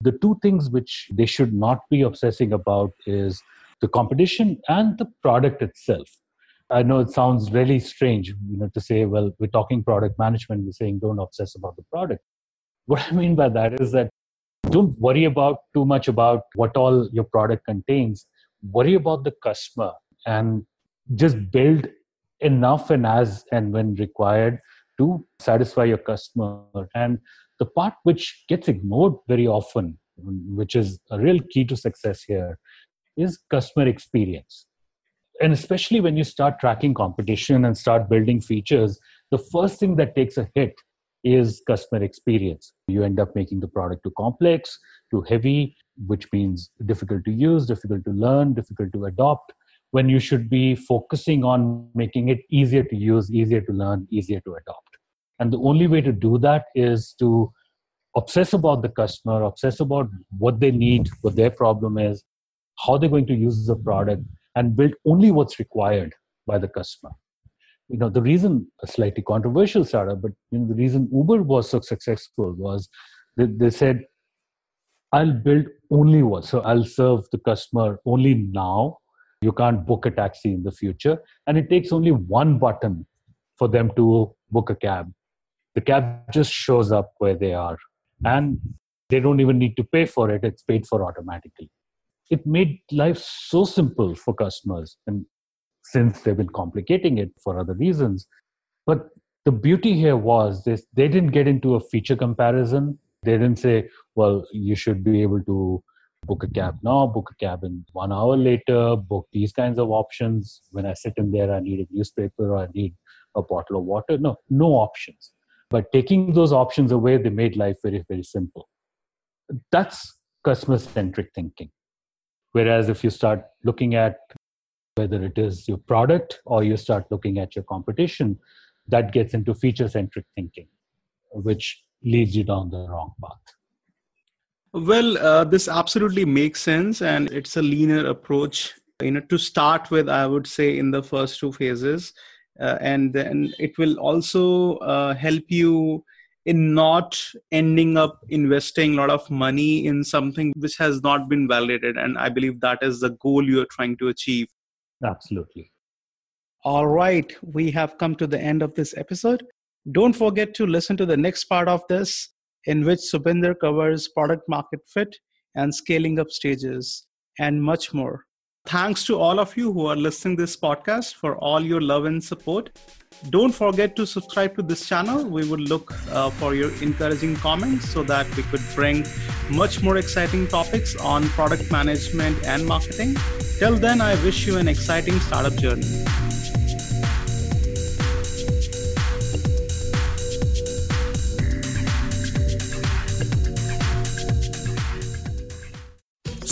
the 0.00 0.12
two 0.12 0.38
things 0.42 0.70
which 0.70 1.08
they 1.12 1.26
should 1.26 1.52
not 1.52 1.80
be 1.90 2.02
obsessing 2.02 2.52
about 2.52 2.92
is 3.06 3.42
the 3.80 3.88
competition 3.88 4.60
and 4.68 4.98
the 4.98 5.06
product 5.22 5.62
itself. 5.62 6.08
I 6.70 6.82
know 6.82 7.00
it 7.00 7.10
sounds 7.10 7.50
really 7.52 7.78
strange, 7.78 8.28
you 8.28 8.56
know, 8.58 8.68
to 8.72 8.80
say, 8.80 9.04
well, 9.04 9.30
we're 9.38 9.46
talking 9.58 9.84
product 9.84 10.18
management, 10.18 10.64
we're 10.64 10.72
saying 10.72 11.00
don't 11.00 11.18
obsess 11.18 11.54
about 11.54 11.76
the 11.76 11.84
product. 11.92 12.22
What 12.86 13.02
I 13.10 13.12
mean 13.12 13.34
by 13.34 13.48
that 13.50 13.80
is 13.80 13.92
that 13.92 14.10
don't 14.74 14.98
worry 14.98 15.24
about 15.24 15.58
too 15.72 15.84
much 15.84 16.08
about 16.08 16.42
what 16.56 16.76
all 16.76 17.08
your 17.12 17.24
product 17.24 17.64
contains. 17.64 18.26
Worry 18.72 18.94
about 18.94 19.22
the 19.22 19.32
customer 19.42 19.92
and 20.26 20.66
just 21.14 21.36
build 21.52 21.86
enough 22.40 22.90
and 22.90 23.06
as 23.06 23.44
and 23.52 23.72
when 23.72 23.94
required 23.94 24.58
to 24.98 25.24
satisfy 25.38 25.84
your 25.84 25.98
customer. 25.98 26.88
And 26.94 27.20
the 27.60 27.66
part 27.66 27.94
which 28.02 28.44
gets 28.48 28.66
ignored 28.66 29.14
very 29.28 29.46
often, 29.46 29.96
which 30.16 30.74
is 30.74 30.98
a 31.10 31.20
real 31.20 31.38
key 31.50 31.64
to 31.66 31.76
success 31.76 32.24
here, 32.24 32.58
is 33.16 33.38
customer 33.48 33.86
experience. 33.86 34.66
And 35.40 35.52
especially 35.52 36.00
when 36.00 36.16
you 36.16 36.24
start 36.24 36.58
tracking 36.58 36.94
competition 36.94 37.64
and 37.64 37.78
start 37.78 38.08
building 38.08 38.40
features, 38.40 38.98
the 39.30 39.38
first 39.38 39.78
thing 39.78 39.94
that 39.96 40.16
takes 40.16 40.36
a 40.36 40.48
hit 40.56 40.74
is 41.24 41.62
customer 41.66 42.02
experience. 42.04 42.72
You 42.86 43.02
end 43.02 43.18
up 43.18 43.34
making 43.34 43.60
the 43.60 43.68
product 43.68 44.04
too 44.04 44.12
complex, 44.16 44.78
too 45.10 45.22
heavy, 45.22 45.76
which 46.06 46.30
means 46.32 46.70
difficult 46.84 47.24
to 47.24 47.32
use, 47.32 47.66
difficult 47.66 48.04
to 48.04 48.10
learn, 48.10 48.54
difficult 48.54 48.92
to 48.92 49.06
adopt, 49.06 49.52
when 49.92 50.08
you 50.08 50.18
should 50.18 50.50
be 50.50 50.74
focusing 50.74 51.44
on 51.44 51.88
making 51.94 52.28
it 52.28 52.40
easier 52.50 52.82
to 52.82 52.96
use, 52.96 53.32
easier 53.32 53.60
to 53.60 53.72
learn, 53.72 54.06
easier 54.10 54.40
to 54.40 54.54
adopt. 54.54 54.98
And 55.38 55.52
the 55.52 55.58
only 55.58 55.86
way 55.86 56.00
to 56.00 56.12
do 56.12 56.38
that 56.38 56.64
is 56.74 57.14
to 57.20 57.52
obsess 58.16 58.52
about 58.52 58.82
the 58.82 58.88
customer, 58.88 59.42
obsess 59.42 59.80
about 59.80 60.08
what 60.38 60.60
they 60.60 60.70
need, 60.70 61.08
what 61.22 61.36
their 61.36 61.50
problem 61.50 61.98
is, 61.98 62.24
how 62.84 62.98
they're 62.98 63.08
going 63.08 63.26
to 63.26 63.34
use 63.34 63.66
the 63.66 63.76
product, 63.76 64.22
and 64.56 64.76
build 64.76 64.94
only 65.06 65.30
what's 65.30 65.58
required 65.58 66.12
by 66.46 66.58
the 66.58 66.68
customer. 66.68 67.12
You 67.88 67.98
know, 67.98 68.08
the 68.08 68.22
reason 68.22 68.66
a 68.82 68.86
slightly 68.86 69.22
controversial 69.22 69.84
startup, 69.84 70.22
but 70.22 70.32
you 70.50 70.58
know, 70.58 70.68
the 70.68 70.74
reason 70.74 71.08
Uber 71.12 71.42
was 71.42 71.70
so 71.70 71.80
successful 71.80 72.54
was 72.56 72.88
that 73.36 73.58
they 73.58 73.70
said, 73.70 74.04
I'll 75.12 75.32
build 75.32 75.66
only 75.90 76.22
what. 76.22 76.44
So 76.44 76.60
I'll 76.60 76.84
serve 76.84 77.26
the 77.30 77.38
customer 77.38 78.00
only 78.04 78.34
now. 78.34 78.98
You 79.42 79.52
can't 79.52 79.86
book 79.86 80.06
a 80.06 80.10
taxi 80.10 80.52
in 80.52 80.62
the 80.62 80.72
future. 80.72 81.18
And 81.46 81.58
it 81.58 81.68
takes 81.68 81.92
only 81.92 82.10
one 82.10 82.58
button 82.58 83.06
for 83.58 83.68
them 83.68 83.92
to 83.96 84.34
book 84.50 84.70
a 84.70 84.74
cab 84.74 85.12
the 85.74 85.80
cab 85.80 86.20
just 86.32 86.52
shows 86.52 86.92
up 86.92 87.12
where 87.18 87.34
they 87.34 87.52
are 87.52 87.76
and 88.24 88.58
they 89.10 89.20
don't 89.20 89.40
even 89.40 89.58
need 89.58 89.76
to 89.76 89.84
pay 89.84 90.06
for 90.06 90.30
it 90.30 90.44
it's 90.44 90.62
paid 90.62 90.86
for 90.86 91.04
automatically 91.04 91.70
it 92.30 92.46
made 92.46 92.80
life 92.90 93.18
so 93.18 93.64
simple 93.64 94.14
for 94.14 94.34
customers 94.34 94.96
and 95.06 95.26
since 95.84 96.22
they've 96.22 96.36
been 96.36 96.48
complicating 96.48 97.18
it 97.18 97.30
for 97.42 97.58
other 97.58 97.74
reasons. 97.74 98.26
But 98.86 99.08
the 99.44 99.52
beauty 99.52 99.94
here 99.94 100.16
was 100.16 100.64
this 100.64 100.84
they 100.94 101.08
didn't 101.08 101.32
get 101.32 101.46
into 101.46 101.74
a 101.74 101.80
feature 101.80 102.16
comparison. 102.16 102.98
They 103.22 103.32
didn't 103.32 103.58
say 103.58 103.88
well 104.14 104.46
you 104.52 104.74
should 104.74 105.04
be 105.04 105.22
able 105.22 105.42
to 105.44 105.82
book 106.26 106.42
a 106.42 106.48
cab 106.48 106.78
now 106.82 107.06
book 107.06 107.30
a 107.32 107.34
cab 107.44 107.64
in 107.64 107.84
one 107.92 108.10
hour 108.10 108.34
later 108.34 108.96
book 108.96 109.28
these 109.32 109.52
kinds 109.52 109.78
of 109.78 109.90
options. 109.90 110.62
When 110.70 110.86
i 110.86 110.94
sit 110.94 111.14
in 111.18 111.32
there 111.32 111.52
i 111.52 111.60
need 111.60 111.80
a 111.80 111.86
newspaper 111.90 112.52
or 112.52 112.58
i 112.58 112.68
need 112.74 112.94
a 113.36 113.42
bottle 113.42 113.78
of 113.78 113.84
water. 113.84 114.18
No 114.18 114.36
no 114.48 114.66
options. 114.66 115.32
But 115.70 115.90
taking 115.92 116.34
those 116.34 116.52
options 116.52 116.92
away, 116.92 117.16
they 117.16 117.30
made 117.30 117.56
life 117.56 117.78
very, 117.82 118.04
very 118.08 118.22
simple. 118.22 118.68
That's 119.72 120.16
customer 120.44 120.78
centric 120.78 121.30
thinking. 121.34 121.70
Whereas 122.52 122.88
if 122.88 123.02
you 123.02 123.10
start 123.10 123.44
looking 123.64 123.94
at 123.94 124.18
whether 124.96 125.22
it 125.24 125.38
is 125.38 125.66
your 125.68 125.78
product 125.78 126.40
or 126.44 126.62
you 126.62 126.76
start 126.76 127.06
looking 127.10 127.38
at 127.38 127.56
your 127.56 127.64
competition, 127.64 128.38
that 128.88 129.12
gets 129.12 129.34
into 129.34 129.54
feature 129.54 129.88
centric 129.88 130.26
thinking, 130.34 130.68
which 131.32 131.82
leads 132.04 132.36
you 132.36 132.44
down 132.44 132.70
the 132.70 132.86
wrong 132.88 133.12
path. 133.22 133.38
Well, 134.72 135.18
uh, 135.18 135.44
this 135.44 135.68
absolutely 135.68 136.24
makes 136.24 136.60
sense, 136.60 137.00
and 137.00 137.30
it's 137.32 137.56
a 137.56 137.62
leaner 137.62 138.06
approach. 138.06 138.74
You 139.00 139.12
know, 139.12 139.20
to 139.20 139.38
start 139.38 139.90
with, 139.90 140.08
I 140.08 140.26
would 140.26 140.46
say 140.46 140.78
in 140.78 140.90
the 140.90 141.02
first 141.02 141.38
two 141.38 141.52
phases, 141.52 142.12
uh, 142.60 142.78
and 142.80 143.12
then 143.12 143.52
it 143.58 143.78
will 143.78 143.98
also 143.98 144.76
uh, 144.78 145.14
help 145.14 145.44
you 145.48 146.04
in 146.46 146.74
not 146.74 147.20
ending 147.52 147.96
up 147.96 148.20
investing 148.28 148.92
a 148.92 148.96
lot 148.96 149.10
of 149.10 149.28
money 149.30 149.86
in 149.86 150.04
something 150.04 150.52
which 150.56 150.76
has 150.76 151.02
not 151.02 151.26
been 151.26 151.48
validated 151.48 151.96
and 151.96 152.18
i 152.18 152.28
believe 152.28 152.60
that 152.60 152.78
is 152.82 153.00
the 153.00 153.08
goal 153.08 153.42
you're 153.42 153.64
trying 153.70 153.96
to 153.96 154.08
achieve 154.08 154.46
absolutely 155.04 155.70
all 156.64 156.86
right 156.86 157.32
we 157.42 157.70
have 157.70 157.98
come 157.98 158.14
to 158.14 158.26
the 158.26 158.40
end 158.40 158.62
of 158.62 158.74
this 158.74 158.94
episode 158.96 159.44
don't 159.92 160.14
forget 160.14 160.54
to 160.54 160.66
listen 160.66 160.96
to 160.96 161.06
the 161.06 161.16
next 161.16 161.44
part 161.44 161.68
of 161.68 161.82
this 161.88 162.30
in 162.66 162.84
which 162.84 163.00
Subinder 163.00 163.54
covers 163.60 164.08
product 164.08 164.48
market 164.48 164.80
fit 164.88 165.16
and 165.54 165.74
scaling 165.74 166.18
up 166.18 166.30
stages 166.30 167.06
and 167.38 167.62
much 167.62 167.92
more 167.92 168.24
Thanks 168.66 169.04
to 169.04 169.20
all 169.20 169.40
of 169.40 169.54
you 169.58 169.70
who 169.74 169.84
are 169.88 169.94
listening 169.94 170.36
this 170.36 170.56
podcast 170.56 171.16
for 171.16 171.36
all 171.36 171.60
your 171.60 171.82
love 171.82 172.06
and 172.06 172.24
support. 172.24 172.70
Don't 173.28 173.54
forget 173.54 173.94
to 173.96 174.06
subscribe 174.06 174.56
to 174.56 174.62
this 174.62 174.88
channel. 174.88 175.22
We 175.22 175.46
would 175.46 175.60
look 175.60 175.92
uh, 176.10 176.30
for 176.30 176.54
your 176.54 176.72
encouraging 176.82 177.36
comments 177.36 177.90
so 177.90 178.02
that 178.04 178.26
we 178.34 178.42
could 178.44 178.62
bring 178.74 179.04
much 179.50 179.82
more 179.82 179.96
exciting 179.96 180.46
topics 180.46 180.96
on 180.96 181.28
product 181.30 181.70
management 181.70 182.44
and 182.46 182.66
marketing. 182.66 183.16
Till 183.58 183.76
then, 183.76 184.00
I 184.00 184.14
wish 184.24 184.46
you 184.46 184.56
an 184.58 184.68
exciting 184.68 185.18
startup 185.20 185.54
journey. 185.54 186.04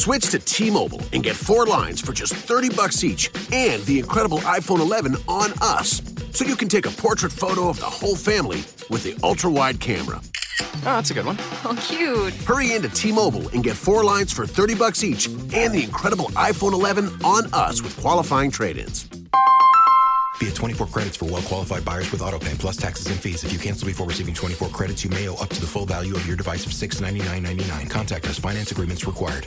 Switch 0.03 0.31
to 0.31 0.39
T-Mobile 0.41 1.01
and 1.13 1.23
get 1.23 1.37
four 1.37 1.65
lines 1.65 2.01
for 2.01 2.13
just 2.13 2.35
30 2.35 2.71
bucks 2.71 3.05
each 3.05 3.31
and 3.53 3.81
the 3.85 4.01
incredible 4.01 4.41
iPhone 4.41 4.81
11 4.81 5.15
on 5.29 5.53
us. 5.61 6.03
So 6.33 6.45
you 6.45 6.57
can 6.57 6.69
take 6.69 6.87
a 6.87 6.91
portrait 6.91 7.31
photo 7.31 7.69
of 7.69 7.79
the 7.79 7.87
whole 7.87 8.17
family 8.17 8.65
with 8.91 9.05
the 9.05 9.17
ultra-wide 9.23 9.79
camera. 9.79 10.21
Oh, 10.85 10.97
that's 10.97 11.11
a 11.13 11.15
good 11.15 11.25
one. 11.25 11.37
Oh, 11.65 11.79
cute. 11.81 12.35
Hurry 12.45 12.73
into 12.73 12.89
T-Mobile 12.89 13.49
and 13.51 13.63
get 13.63 13.77
four 13.77 14.03
lines 14.03 14.33
for 14.33 14.47
30 14.47 14.75
bucks 14.75 15.05
each 15.05 15.27
and 15.27 15.73
the 15.73 15.85
incredible 15.85 16.25
iPhone 16.31 16.73
11 16.73 17.23
on 17.23 17.53
us 17.55 17.81
with 17.83 17.97
qualifying 17.99 18.51
trade-ins. 18.51 19.05
Via 20.39 20.51
24 20.51 20.89
credits 20.89 21.17
for 21.17 21.27
well-qualified 21.27 21.85
buyers 21.85 22.11
with 22.11 22.21
AutoPay 22.21 22.59
plus 22.59 22.77
taxes 22.77 23.07
and 23.07 23.17
fees. 23.17 23.45
If 23.45 23.53
you 23.53 23.61
cancel 23.61 23.87
before 23.87 24.09
receiving 24.09 24.35
24 24.35 24.71
credits, 24.71 25.05
you 25.05 25.11
may 25.11 25.29
owe 25.29 25.37
up 25.37 25.51
to 25.51 25.61
the 25.61 25.69
full 25.69 25.87
value 25.87 26.17
of 26.17 26.27
your 26.27 26.37
device 26.37 26.67
of 26.67 26.73
$699.99. 26.73 27.89
Contact 27.89 28.27
us. 28.27 28.41
Finance 28.41 28.73
agreements 28.73 29.07
required. 29.07 29.47